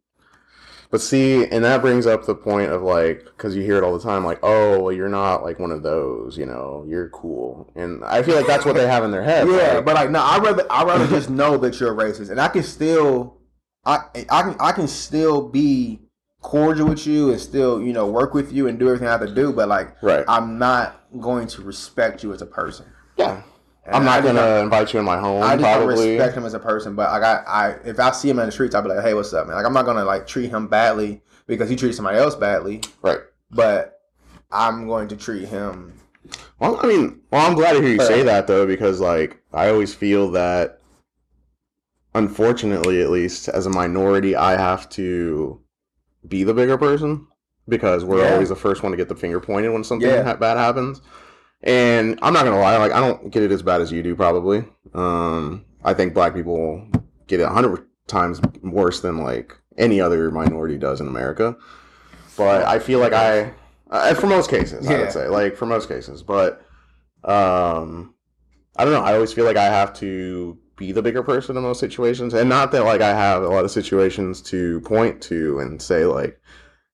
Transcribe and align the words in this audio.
But 0.94 1.02
see, 1.02 1.44
and 1.48 1.66
that 1.66 1.82
brings 1.82 2.06
up 2.06 2.28
the 2.28 2.36
point 2.36 2.70
of 2.72 2.84
like, 2.84 3.24
because 3.26 3.56
you 3.56 3.64
hear 3.64 3.78
it 3.78 3.84
all 3.84 3.98
the 3.98 4.04
time, 4.04 4.24
like, 4.24 4.38
oh, 4.44 4.80
well, 4.80 4.94
you're 4.94 5.10
not 5.10 5.42
like 5.42 5.58
one 5.58 5.72
of 5.72 5.82
those, 5.82 6.38
you 6.38 6.46
know, 6.46 6.86
you're 6.88 7.10
cool, 7.10 7.68
and 7.74 8.06
I 8.06 8.22
feel 8.22 8.36
like 8.36 8.46
that's 8.46 8.64
what 8.64 8.76
they 8.76 8.86
have 8.86 9.04
in 9.04 9.10
their 9.10 9.24
head. 9.24 9.48
yeah, 9.48 9.74
like, 9.74 9.86
but 9.86 9.96
like 9.96 10.12
no, 10.12 10.20
I 10.22 10.38
rather 10.38 10.72
I 10.72 10.84
rather 10.84 11.08
just 11.08 11.32
know 11.32 11.58
that 11.58 11.80
you're 11.80 11.96
racist, 11.96 12.30
and 12.30 12.40
I 12.40 12.48
can 12.48 12.62
still, 12.62 13.40
I 13.84 14.02
I 14.30 14.44
can 14.44 14.56
I 14.60 14.72
can 14.72 14.88
still 14.88 15.50
be 15.50 16.00
cordial 16.42 16.90
with 16.90 17.08
you 17.08 17.32
and 17.32 17.42
still 17.42 17.82
you 17.82 17.92
know 17.92 18.06
work 18.06 18.36
with 18.36 18.54
you 18.54 18.68
and 18.68 18.78
do 18.78 18.86
everything 18.86 19.08
I 19.08 19.14
have 19.14 19.22
to 19.22 19.34
do, 19.34 19.52
but 19.52 19.68
like 19.70 19.96
right, 20.04 20.24
I'm 20.28 20.60
not 20.60 21.08
going 21.20 21.48
to 21.48 21.64
respect 21.64 22.22
you 22.22 22.34
as 22.34 22.44
a 22.44 22.46
person. 22.46 22.86
yeah. 23.18 23.42
And 23.86 23.96
I'm 23.96 24.06
not 24.06 24.24
gonna 24.24 24.62
invite 24.64 24.94
you 24.94 25.00
in 25.00 25.06
my 25.06 25.20
home. 25.20 25.44
I 25.44 25.56
just 25.58 25.62
don't 25.64 25.86
probably. 25.88 26.12
respect 26.16 26.38
him 26.38 26.46
as 26.46 26.54
a 26.54 26.60
person, 26.60 26.96
but 26.96 27.12
like 27.12 27.24
I, 27.24 27.44
I, 27.46 27.70
if 27.86 28.00
I 28.00 28.12
see 28.12 28.30
him 28.30 28.40
in 28.40 28.46
the 28.46 28.52
streets, 28.52 28.74
I'll 28.76 28.82
be 28.82 28.88
like, 28.90 29.04
"Hey, 29.04 29.14
what's 29.14 29.34
up, 29.34 29.48
man?" 29.48 29.58
Like 29.58 29.66
I'm 29.66 29.74
not 29.74 29.86
gonna 29.86 30.06
like 30.06 30.26
treat 30.26 30.50
him 30.50 30.68
badly 30.68 31.22
because 31.48 31.70
he 31.70 31.76
treated 31.76 31.96
somebody 31.96 32.18
else 32.18 32.36
badly, 32.36 32.82
Right. 33.02 33.20
but 33.52 34.00
I'm 34.52 34.88
going 34.88 35.10
to 35.10 35.18
treat 35.18 35.46
him. 35.50 35.92
Well, 36.60 36.80
I 36.82 36.88
mean, 36.88 37.20
well, 37.32 37.46
I'm 37.46 37.56
glad 37.56 37.74
to 37.74 37.82
hear 37.82 37.90
you 37.92 38.00
say 38.00 38.24
that 38.24 38.48
though, 38.48 38.66
because 38.66 39.02
like 39.02 39.42
I 39.52 39.68
always 39.70 39.94
feel 39.94 40.32
that, 40.32 40.80
unfortunately, 42.16 43.02
at 43.02 43.10
least 43.10 43.50
as 43.50 43.66
a 43.66 43.70
minority, 43.70 44.36
I 44.36 44.52
have 44.56 44.88
to 44.92 45.60
be 46.28 46.44
the 46.46 46.54
bigger 46.54 46.78
person 46.78 47.28
because 47.68 48.06
we're 48.06 48.24
Yeah. 48.24 48.34
always 48.34 48.50
the 48.50 48.56
first 48.56 48.84
one 48.84 48.92
to 48.92 48.98
get 48.98 49.10
the 49.10 49.16
finger 49.16 49.40
pointed 49.40 49.72
when 49.74 49.84
something 49.84 50.10
Yeah. 50.10 50.24
ha- 50.24 50.36
bad 50.36 50.58
happens. 50.58 51.02
And 51.64 52.20
I'm 52.22 52.34
not 52.34 52.44
gonna 52.44 52.60
lie, 52.60 52.78
like 52.78 52.92
I 52.92 53.00
don't 53.00 53.32
get 53.32 53.44
it 53.44 53.52
as 53.52 53.62
bad 53.62 53.82
as 53.82 53.92
you 53.92 54.04
do, 54.04 54.16
probably. 54.16 54.66
Um, 54.94 55.66
I 55.84 55.94
think 55.94 56.14
black 56.14 56.34
people 56.34 56.86
get 57.28 57.40
it 57.40 57.44
a 57.44 57.50
hundred 57.50 57.86
times 58.08 58.42
worse 58.62 59.00
than 59.00 59.18
like 59.20 59.58
any 59.78 60.02
other 60.02 60.30
minority 60.30 60.78
does 60.78 61.00
in 61.00 61.08
America. 61.08 61.56
But 62.36 62.66
I 62.66 62.80
feel 62.80 63.00
like 63.00 63.14
I, 63.14 63.54
uh, 63.90 64.14
for 64.16 64.28
most 64.28 64.50
cases, 64.50 64.88
I 64.88 64.98
would 64.98 65.12
say, 65.12 65.28
like 65.28 65.56
for 65.56 65.66
most 65.66 65.88
cases, 65.88 66.22
but 66.22 66.66
um, 67.24 68.14
I 68.76 68.84
don't 68.84 68.94
know. 68.94 69.04
I 69.04 69.14
always 69.14 69.32
feel 69.32 69.46
like 69.46 69.58
I 69.58 69.66
have 69.66 69.94
to 70.00 70.58
be 70.76 70.92
the 70.92 71.02
bigger 71.02 71.24
person 71.24 71.56
in 71.56 71.64
most 71.64 71.80
situations, 71.80 72.34
and 72.34 72.50
not 72.50 72.72
that 72.72 72.84
like 72.84 73.02
I 73.02 73.16
have 73.16 73.44
a 73.44 73.48
lot 73.48 73.64
of 73.64 73.72
situations 73.72 74.42
to 74.44 74.82
point 74.82 75.22
to 75.24 75.60
and 75.60 75.82
say 75.82 76.06
like 76.06 76.42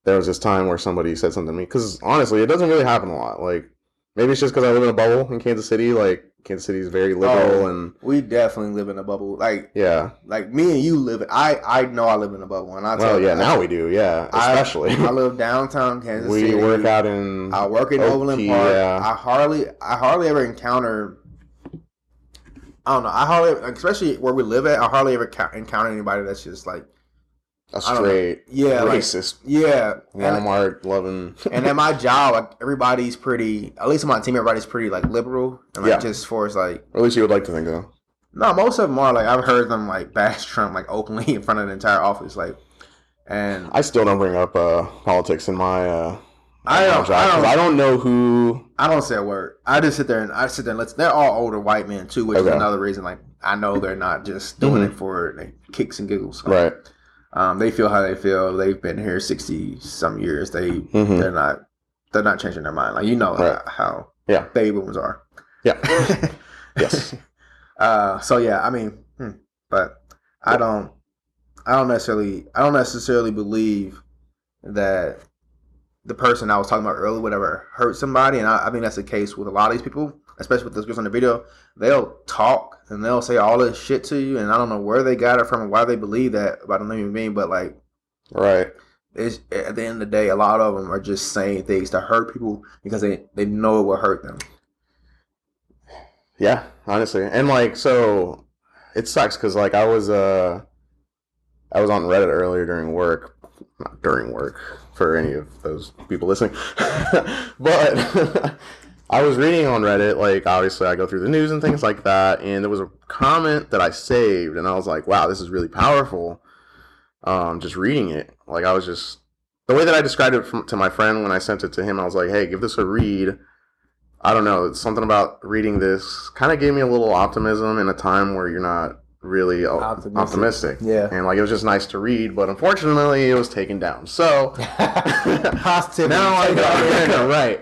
there 0.04 0.18
was 0.18 0.28
this 0.28 0.40
time 0.40 0.68
where 0.68 0.78
somebody 0.78 1.16
said 1.16 1.34
something 1.34 1.54
to 1.54 1.58
me 1.58 1.64
because 1.64 2.00
honestly, 2.04 2.44
it 2.44 2.48
doesn't 2.48 2.70
really 2.70 2.84
happen 2.84 3.10
a 3.10 3.18
lot. 3.18 3.42
Like 3.42 3.70
maybe 4.16 4.32
it's 4.32 4.42
just 4.42 4.54
because 4.54 4.68
I 4.68 4.72
live 4.72 4.84
in 4.84 4.90
a 4.90 4.94
bubble 4.94 5.32
in 5.32 5.40
Kansas 5.40 5.68
City. 5.68 5.94
Like 5.94 6.26
Kansas 6.44 6.66
City 6.66 6.80
is 6.80 6.88
very 6.88 7.14
liberal 7.14 7.66
Oh. 7.66 7.68
and 7.68 7.94
We 8.02 8.22
definitely 8.22 8.72
live 8.74 8.90
in 8.90 8.98
a 8.98 9.04
bubble. 9.04 9.36
Like, 9.38 9.72
yeah. 9.74 10.12
like 10.26 10.52
me 10.54 10.72
and 10.72 10.82
you 10.82 10.96
live. 10.98 11.22
In 11.22 11.28
I, 11.30 11.60
I 11.66 11.82
know 11.86 12.06
I 12.06 12.16
live 12.16 12.34
in 12.34 12.42
a 12.42 12.48
bubble, 12.48 12.78
and 12.78 12.88
I 12.88 12.96
tell 12.96 13.08
Well, 13.08 13.20
you, 13.20 13.28
yeah. 13.28 13.34
I- 13.34 13.38
Now 13.38 13.60
we 13.60 13.68
do. 13.68 13.90
Yeah, 13.90 14.28
especially 14.34 14.92
I, 14.92 15.10
live 15.12 15.38
downtown 15.38 16.02
Kansas 16.02 16.32
we 16.32 16.42
City. 16.42 16.56
We 16.56 16.62
work 16.64 16.86
out 16.86 17.06
in. 17.06 17.54
I 17.54 17.68
work 17.68 17.92
in 17.92 18.00
Oak 18.02 18.14
Overland 18.14 18.48
Park. 18.48 18.72
yeah. 18.74 19.00
I 19.04 19.14
hardly, 19.16 19.66
I 19.82 19.98
hardly 19.98 20.28
ever 20.30 20.46
encounter. 20.46 21.18
I 22.86 22.94
don't 22.94 23.04
know. 23.04 23.10
I 23.10 23.26
hardly, 23.26 23.72
especially 23.72 24.18
where 24.18 24.34
we 24.34 24.42
live 24.42 24.66
at, 24.66 24.80
I 24.80 24.88
hardly 24.88 25.14
ever 25.14 25.28
ca- 25.28 25.52
encounter 25.54 25.92
anybody 25.92 26.24
that's 26.24 26.44
just 26.44 26.66
like, 26.66 26.86
a 27.74 27.82
straight 27.82 28.44
yeah, 28.48 28.80
racist 28.82 29.36
yeah. 29.46 29.94
And, 30.14 30.22
Walmart 30.46 30.86
loving. 30.86 31.36
and 31.52 31.66
at 31.68 31.76
my 31.76 31.94
job, 31.94 32.34
like 32.34 32.52
everybody's 32.62 33.16
pretty. 33.16 33.74
At 33.80 33.88
least 33.90 34.04
on 34.04 34.08
my 34.10 34.20
team, 34.20 34.36
everybody's 34.36 34.66
pretty 34.66 34.90
like 34.90 35.04
liberal 35.06 35.60
and 35.76 35.84
like 35.86 35.92
Yeah. 35.92 36.00
just 36.00 36.26
for 36.28 36.46
as 36.46 36.56
like. 36.56 36.84
or 36.94 37.00
at 37.00 37.04
least 37.04 37.16
you 37.16 37.22
would 37.24 37.32
like 37.32 37.44
to 37.46 37.52
think 37.52 37.68
so. 37.68 37.92
No, 38.34 38.54
most 38.54 38.80
of 38.80 38.90
them 38.90 38.98
are 39.00 39.14
like 39.14 39.28
I've 39.28 39.44
heard 39.44 39.70
them 39.70 39.88
like 39.88 40.14
bash 40.14 40.46
Trump 40.46 40.74
like 40.74 40.86
openly 40.90 41.34
in 41.36 41.42
front 41.42 41.60
of 41.60 41.68
the 41.68 41.74
entire 41.74 42.02
office, 42.02 42.36
like. 42.36 42.56
And 43.28 43.70
I 43.74 43.82
still 43.82 44.06
don't 44.06 44.18
bring 44.18 44.36
up 44.36 44.56
uh, 44.56 44.88
politics 45.06 45.48
in 45.48 45.56
my. 45.56 45.88
Uh, 45.88 46.18
I 46.66 46.86
don't- 46.88 47.10
I 47.12 47.28
don't- 47.28 47.46
I 47.46 47.56
don't 47.56 47.78
know 47.78 47.98
who. 47.98 48.66
I 48.78 48.88
don't 48.88 49.02
say 49.04 49.16
a 49.16 49.24
word. 49.24 49.58
I 49.66 49.80
just 49.80 49.98
sit 49.98 50.08
there 50.08 50.22
and 50.22 50.32
I 50.32 50.48
sit 50.48 50.66
there 50.66 50.72
and 50.72 50.80
let's. 50.80 50.94
They're 50.94 51.12
all 51.12 51.40
older 51.40 51.60
white 51.60 51.88
men 51.88 52.08
too, 52.08 52.26
which 52.26 52.40
Okay. 52.40 52.50
is 52.50 52.56
another 52.56 52.80
reason. 52.80 53.04
Like 53.04 53.20
I 53.44 53.56
know 53.56 53.78
they're 53.80 53.96
not 53.96 54.26
just 54.26 54.60
doing 54.60 54.82
Mhm. 54.84 54.88
it 54.92 54.94
for 54.96 55.36
like, 55.38 55.54
kicks 55.72 56.00
and 56.00 56.10
giggles. 56.10 56.44
Right. 56.44 56.74
Um, 57.34 57.60
they 57.60 57.70
feel 57.72 57.90
how 57.90 58.02
they 58.02 58.16
feel. 58.16 58.56
They've 58.58 58.82
been 58.82 58.98
here 58.98 59.20
sixty 59.20 59.80
some 59.80 60.20
years. 60.20 60.52
They 60.52 60.72
Mhm. 60.82 61.20
they're 61.20 61.32
not 61.32 61.60
they're 62.12 62.24
not 62.24 62.40
changing 62.40 62.64
their 62.64 62.72
mind. 62.72 62.96
Like 62.96 63.06
you 63.06 63.16
know 63.16 63.36
Right. 63.36 63.62
how, 63.68 63.72
how 63.72 64.12
Yeah. 64.28 64.46
baby 64.54 64.72
boomers 64.72 64.98
are. 64.98 65.22
Yeah. 65.64 65.78
yes. 66.78 67.16
Uh, 67.80 68.20
so 68.20 68.36
yeah, 68.40 68.60
I 68.62 68.70
mean, 68.70 68.90
hmm, 69.18 69.30
but 69.70 70.02
I 70.44 70.58
don't, 70.58 70.92
I 71.66 71.78
don't 71.78 71.88
necessarily, 71.88 72.46
I 72.54 72.60
don't 72.62 72.74
necessarily 72.74 73.32
believe 73.32 74.04
that 74.64 75.20
the 76.04 76.14
person 76.14 76.52
I 76.52 76.58
was 76.58 76.68
talking 76.68 76.84
about 76.86 76.98
earlier 76.98 77.22
whatever, 77.22 77.68
hurt 77.72 77.96
somebody, 77.96 78.40
and 78.40 78.48
I, 78.48 78.68
I 78.68 78.70
think 78.70 78.84
that's 78.84 78.98
the 78.98 79.04
case 79.04 79.38
with 79.38 79.48
a 79.48 79.52
lot 79.52 79.72
of 79.72 79.78
these 79.78 79.82
people. 79.82 80.14
Especially 80.40 80.66
with 80.66 80.74
those 80.74 80.86
girls 80.86 80.98
on 80.98 81.04
the 81.04 81.10
video, 81.10 81.46
they'll 81.78 82.18
talk 82.26 82.78
and 82.90 83.04
they'll 83.04 83.22
say 83.22 83.38
all 83.38 83.58
this 83.58 83.80
shit 83.82 84.04
to 84.06 84.18
you, 84.18 84.38
and 84.40 84.52
I 84.52 84.58
don't 84.58 84.70
know 84.70 84.82
where 84.82 85.04
they 85.04 85.16
got 85.16 85.40
it 85.40 85.48
from 85.48 85.62
and 85.62 85.72
why 85.72 85.86
they 85.86 85.96
believe 85.96 86.32
that 86.32 86.60
I 86.62 86.64
about 86.64 86.82
another 86.82 86.98
human 87.00 87.14
being, 87.14 87.34
but 87.34 87.50
like 87.50 87.76
Right. 88.32 88.72
it's 89.16 89.40
at 89.52 89.76
the 89.76 89.84
end 89.86 89.94
of 89.94 90.00
the 90.00 90.06
day, 90.18 90.30
a 90.30 90.36
lot 90.36 90.62
of 90.62 90.76
them 90.76 90.92
are 90.92 91.00
just 91.00 91.32
saying 91.34 91.64
things 91.64 91.90
to 91.92 92.00
hurt 92.00 92.34
people 92.34 92.64
because 92.84 93.02
they 93.02 93.24
they 93.36 93.46
know 93.46 93.80
it 93.82 93.84
will 93.84 93.98
hurt 93.98 94.24
them. 94.24 94.38
Yeah, 96.40 96.64
honestly, 96.88 97.24
and 97.24 97.48
like 97.48 97.76
so, 97.76 98.46
it 98.96 99.08
sucks 99.08 99.36
because 99.36 99.56
like 99.56 99.74
I 99.74 99.86
was 99.86 100.10
uh, 100.10 100.62
I 101.72 101.82
was 101.82 101.90
on 101.90 102.04
Reddit 102.04 102.28
earlier 102.28 102.66
during 102.66 102.94
work, 102.94 103.36
not 103.80 104.02
during 104.02 104.32
work 104.32 104.60
for 104.94 105.18
any 105.18 105.34
of 105.34 105.62
those 105.64 105.92
people 106.08 106.28
listening, 106.28 106.56
but 107.60 108.56
I 109.10 109.22
was 109.24 109.38
reading 109.38 109.66
on 109.66 109.82
Reddit. 109.82 110.18
Like 110.18 110.46
obviously, 110.46 110.88
I 110.88 110.96
go 110.96 111.08
through 111.08 111.22
the 111.22 111.30
news 111.30 111.52
and 111.52 111.62
things 111.62 111.82
like 111.84 112.04
that, 112.04 112.42
and 112.42 112.64
there 112.64 112.70
was 112.70 112.80
a 112.80 112.90
comment 113.08 113.72
that 113.72 113.82
I 113.82 113.90
saved, 113.90 114.56
and 114.56 114.68
I 114.68 114.76
was 114.76 114.88
like, 114.88 115.08
wow, 115.08 115.28
this 115.28 115.42
is 115.42 115.50
really 115.50 115.68
powerful. 115.68 116.42
Um, 117.24 117.60
just 117.60 117.76
reading 117.76 118.12
it, 118.12 118.34
like 118.48 118.64
I 118.66 118.72
was 118.74 118.86
just 118.86 119.20
the 119.68 119.76
way 119.76 119.84
that 119.84 119.94
I 119.94 120.02
described 120.02 120.36
it 120.36 120.46
from, 120.46 120.66
to 120.68 120.76
my 120.76 120.90
friend 120.90 121.22
when 121.22 121.32
I 121.32 121.40
sent 121.40 121.64
it 121.64 121.74
to 121.74 121.84
him. 121.84 122.00
I 122.00 122.06
was 122.06 122.16
like, 122.16 122.30
hey, 122.30 122.48
give 122.48 122.62
this 122.62 122.78
a 122.78 122.86
read. 122.86 123.38
I 124.22 124.34
don't 124.34 124.44
know. 124.44 124.66
It's 124.66 124.80
something 124.82 125.04
about 125.04 125.40
reading 125.44 125.80
this 125.80 126.30
kind 126.36 126.52
of 126.52 126.60
gave 126.60 126.74
me 126.74 126.82
a 126.82 126.88
little 126.88 127.14
optimism 127.14 127.78
in 127.80 127.88
a 127.90 127.94
time 127.94 128.36
where 128.36 128.48
you're 128.50 128.60
not 128.62 129.00
really 129.22 129.66
Optimistic. 129.66 130.18
optimistic. 130.18 130.78
Yeah. 130.82 131.08
And 131.12 131.26
like 131.26 131.38
it 131.38 131.42
was 131.42 131.50
just 131.50 131.64
nice 131.64 131.86
to 131.88 132.00
read, 132.00 132.36
but 132.36 132.50
unfortunately 132.50 133.30
it 133.30 133.36
was 133.36 133.50
taken 133.50 133.80
down. 133.80 134.08
So 134.08 134.54
now 134.58 134.60
I 134.60 135.82
Take 135.94 136.08
it 136.10 136.64
out 136.64 136.84
of 136.84 136.90
the 136.90 137.08
got 137.08 137.30
right. 137.30 137.62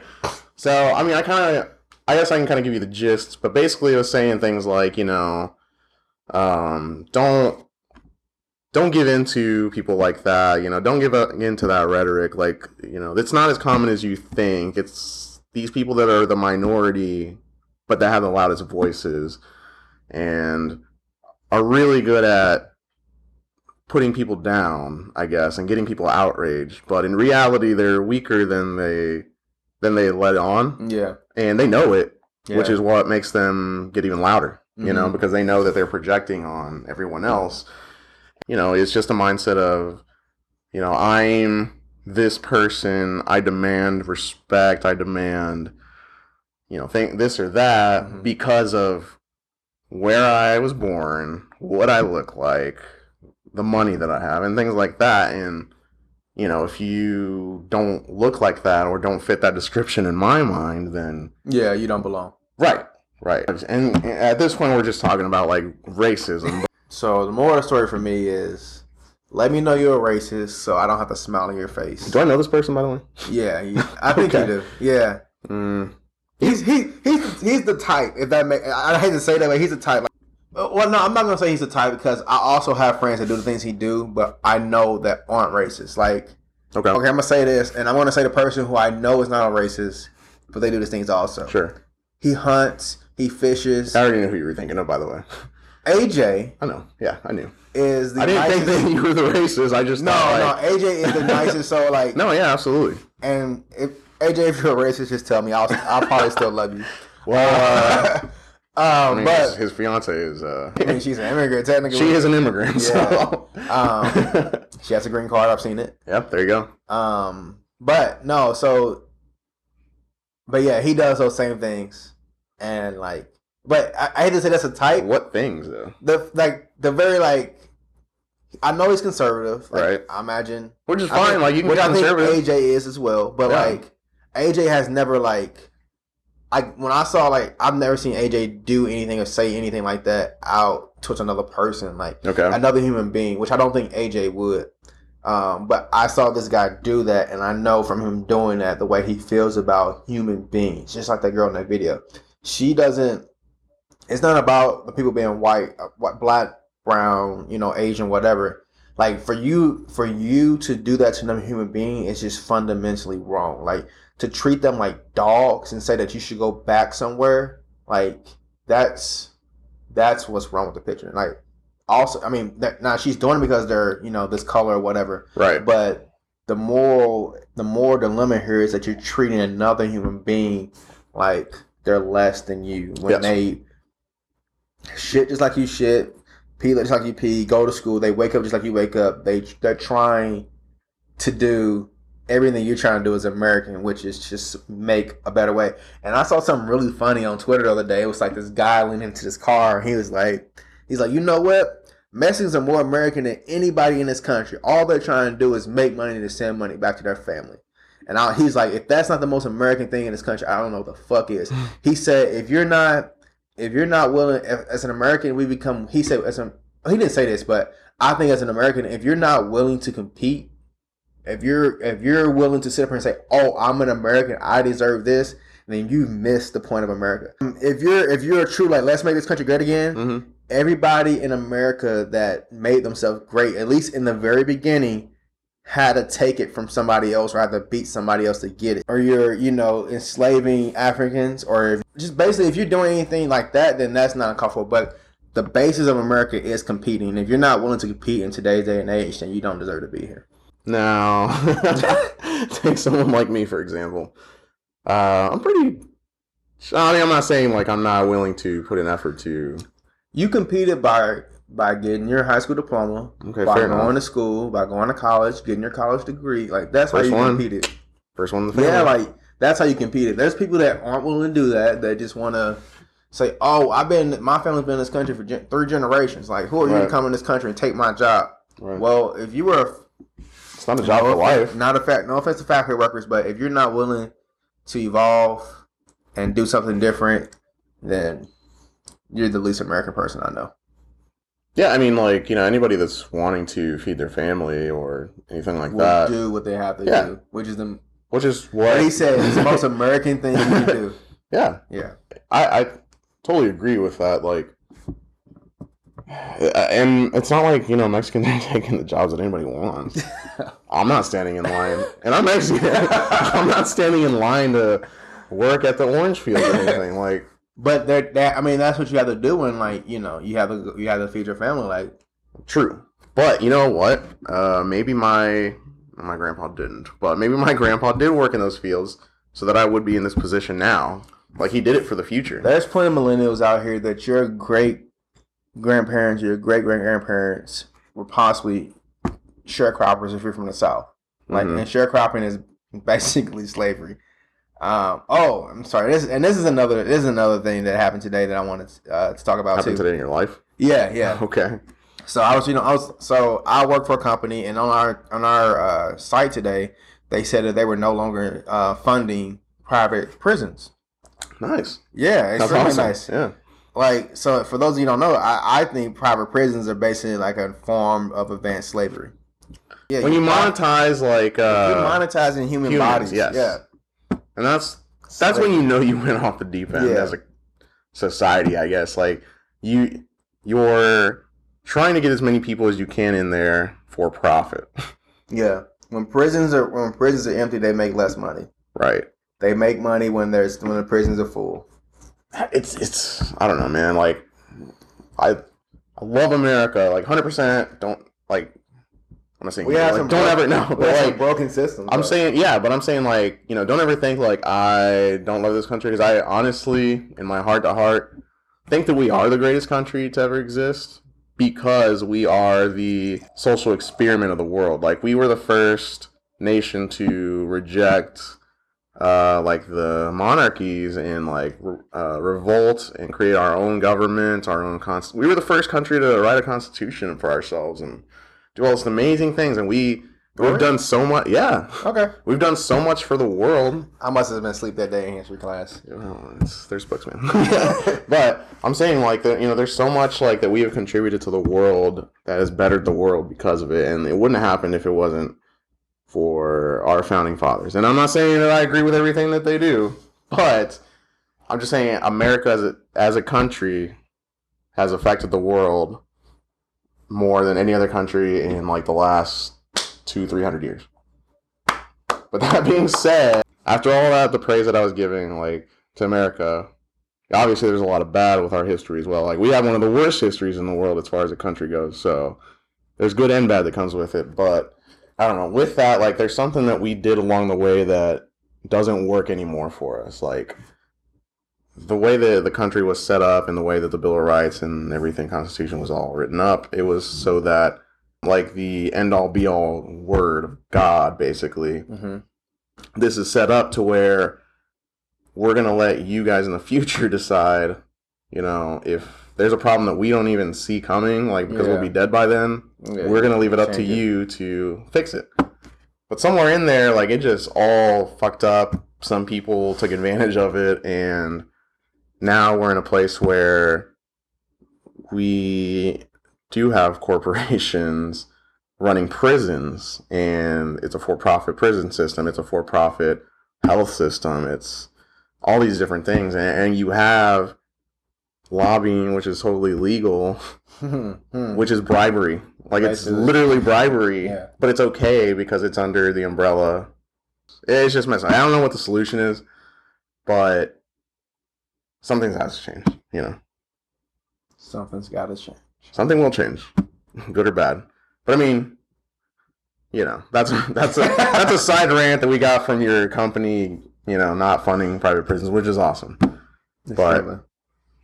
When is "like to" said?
163.65-164.27, 465.39-466.05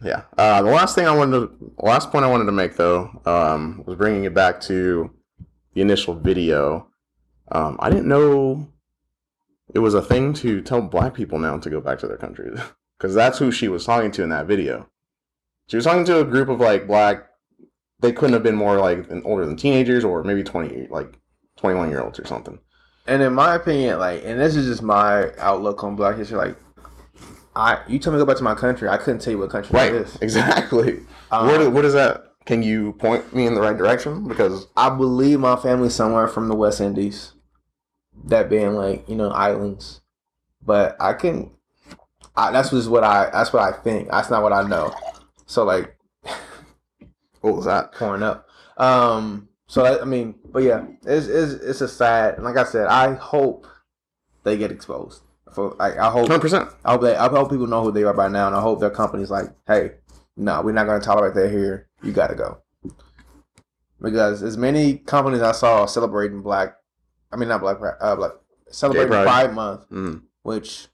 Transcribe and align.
Yeah. 0.04 0.24
Uh, 0.38 0.62
the 0.62 0.70
last 0.70 0.96
thing 0.96 1.08
I 1.08 1.16
wanted 1.16 1.40
to, 1.40 1.74
last 1.78 2.12
point 2.12 2.26
I 2.26 2.30
wanted 2.30 2.46
to 2.46 2.52
make 2.52 2.76
though, 2.76 3.22
um, 3.26 3.84
was 3.86 3.96
bringing 3.96 4.26
it 4.26 4.34
back 4.34 4.60
to 4.62 5.10
the 5.74 5.82
initial 5.82 6.14
video. 6.14 6.88
Um, 7.52 7.78
I 7.80 7.90
didn't 7.90 8.08
know 8.08 8.68
it 9.74 9.80
was 9.80 9.94
a 9.94 10.02
thing 10.02 10.34
to 10.36 10.62
tell 10.62 10.82
black 10.82 11.14
people 11.14 11.40
now 11.40 11.58
to 11.58 11.70
go 11.70 11.82
back 11.82 12.00
to 12.00 12.08
their 12.08 12.18
countries 12.18 12.60
because 12.98 13.16
that's 13.16 13.38
who 13.38 13.52
she 13.52 13.68
was 13.68 13.86
talking 13.86 14.12
to 14.12 14.24
in 14.24 14.30
that 14.30 14.46
video. 14.46 14.88
She 15.68 15.78
was 15.78 15.86
talking 15.86 16.06
to 16.06 16.20
a 16.20 16.26
group 16.26 16.50
of 16.50 16.60
like 16.60 16.88
black. 16.88 17.30
They 18.00 18.12
couldn't 18.12 18.34
have 18.34 18.44
been 18.44 18.56
more 18.56 18.78
like 18.78 19.10
older 19.24 19.46
than 19.46 19.56
teenagers 19.56 20.04
or 20.04 20.24
maybe 20.24 20.44
twenty, 20.44 20.88
like 20.90 21.18
twenty-one 21.56 21.90
year 21.90 22.02
olds 22.02 22.20
or 22.20 22.26
something. 22.26 22.60
And 23.08 23.22
in 23.22 23.34
my 23.34 23.56
opinion, 23.56 24.00
like, 24.00 24.24
and 24.26 24.40
this 24.40 24.56
is 24.56 24.66
just 24.66 24.82
my 24.82 25.32
outlook 25.38 25.84
on 25.84 25.96
Black 25.96 26.18
history. 26.18 26.38
Like, 26.38 26.58
I 27.56 27.80
you 27.88 28.00
tell 28.00 28.12
me 28.14 28.20
to 28.20 28.26
go 28.26 28.28
back 28.28 28.38
to 28.38 28.44
my 28.44 28.56
country, 28.56 28.90
I 28.90 28.98
couldn't 28.98 29.20
tell 29.22 29.32
you 29.32 29.38
what 29.40 29.50
country 29.50 29.72
Right. 29.78 29.92
that 29.92 30.02
is. 30.02 30.16
Exactly. 30.22 31.02
Um, 31.32 31.48
what, 31.48 31.72
what 31.72 31.86
is 31.86 31.94
that? 31.94 32.24
Can 32.46 32.62
you 32.62 32.94
point 32.94 33.34
me 33.34 33.46
in 33.46 33.54
the 33.56 33.62
right 33.62 33.78
direction? 33.78 34.28
Because 34.28 34.68
I 34.76 34.90
believe 34.90 35.40
my 35.40 35.56
family's 35.56 35.96
somewhere 35.96 36.28
from 36.28 36.48
the 36.50 36.56
West 36.56 36.82
Indies, 36.82 37.34
that 38.26 38.50
being 38.50 38.74
like 38.74 39.08
you 39.08 39.16
know 39.16 39.30
islands, 39.30 40.02
but 40.66 40.96
I 41.00 41.14
can. 41.14 41.52
I, 42.36 42.52
that's 42.52 42.72
just 42.72 42.90
what 42.90 43.04
I. 43.04 43.30
That's 43.32 43.54
what 43.54 43.62
I 43.64 43.72
think. 43.78 44.10
That's 44.10 44.30
not 44.30 44.44
what 44.44 44.52
I 44.54 44.68
know. 44.68 44.94
So 45.46 45.64
like 45.64 45.96
what 47.42 47.56
was 47.56 47.66
that? 47.66 47.94
pouring 47.94 48.24
up. 48.24 48.48
Um. 48.78 49.50
So 49.68 49.86
I, 49.86 50.02
I 50.02 50.06
mean, 50.06 50.36
but 50.46 50.64
yeah, 50.64 50.86
it's, 51.06 51.28
it's 51.28 51.54
it's 51.64 51.82
a 51.82 51.88
sad. 51.88 52.42
Like 52.42 52.58
I 52.58 52.64
said, 52.64 52.88
I 52.88 53.14
hope 53.14 53.68
they 54.44 54.58
get 54.58 54.72
exposed. 54.72 55.22
For 55.54 55.76
like, 55.80 55.98
I 55.98 56.10
hope 56.10 56.28
Hundred 56.28 56.42
percent. 56.42 56.70
I 56.84 56.92
hope 56.94 57.02
they, 57.02 57.16
I 57.16 57.28
hope 57.30 57.50
people 57.50 57.68
know 57.68 57.84
who 57.84 57.92
they 57.92 58.04
are 58.04 58.14
by 58.14 58.28
now, 58.28 58.48
and 58.48 58.56
I 58.56 58.62
hope 58.62 58.80
their 58.80 58.90
company's 58.90 59.30
like, 59.32 59.50
hey, 59.68 59.92
no, 60.36 60.62
we're 60.62 60.72
not 60.72 60.86
going 60.86 61.00
to 61.00 61.06
tolerate 61.06 61.36
that 61.36 61.52
here. 61.52 61.88
You 62.02 62.12
got 62.12 62.28
to 62.28 62.36
go. 62.36 62.60
Because 64.02 64.44
as 64.44 64.58
many 64.58 64.98
companies 64.98 65.42
I 65.42 65.52
saw 65.54 65.86
celebrating 65.86 66.42
Black, 66.42 66.76
I 67.32 67.36
mean 67.38 67.50
not 67.50 67.62
Black, 67.62 67.78
uh, 68.02 68.16
Black 68.16 68.32
celebrating 68.70 69.10
Pride. 69.10 69.24
Pride. 69.26 69.54
Month, 69.54 69.90
Mm. 69.90 70.24
which 70.42 70.88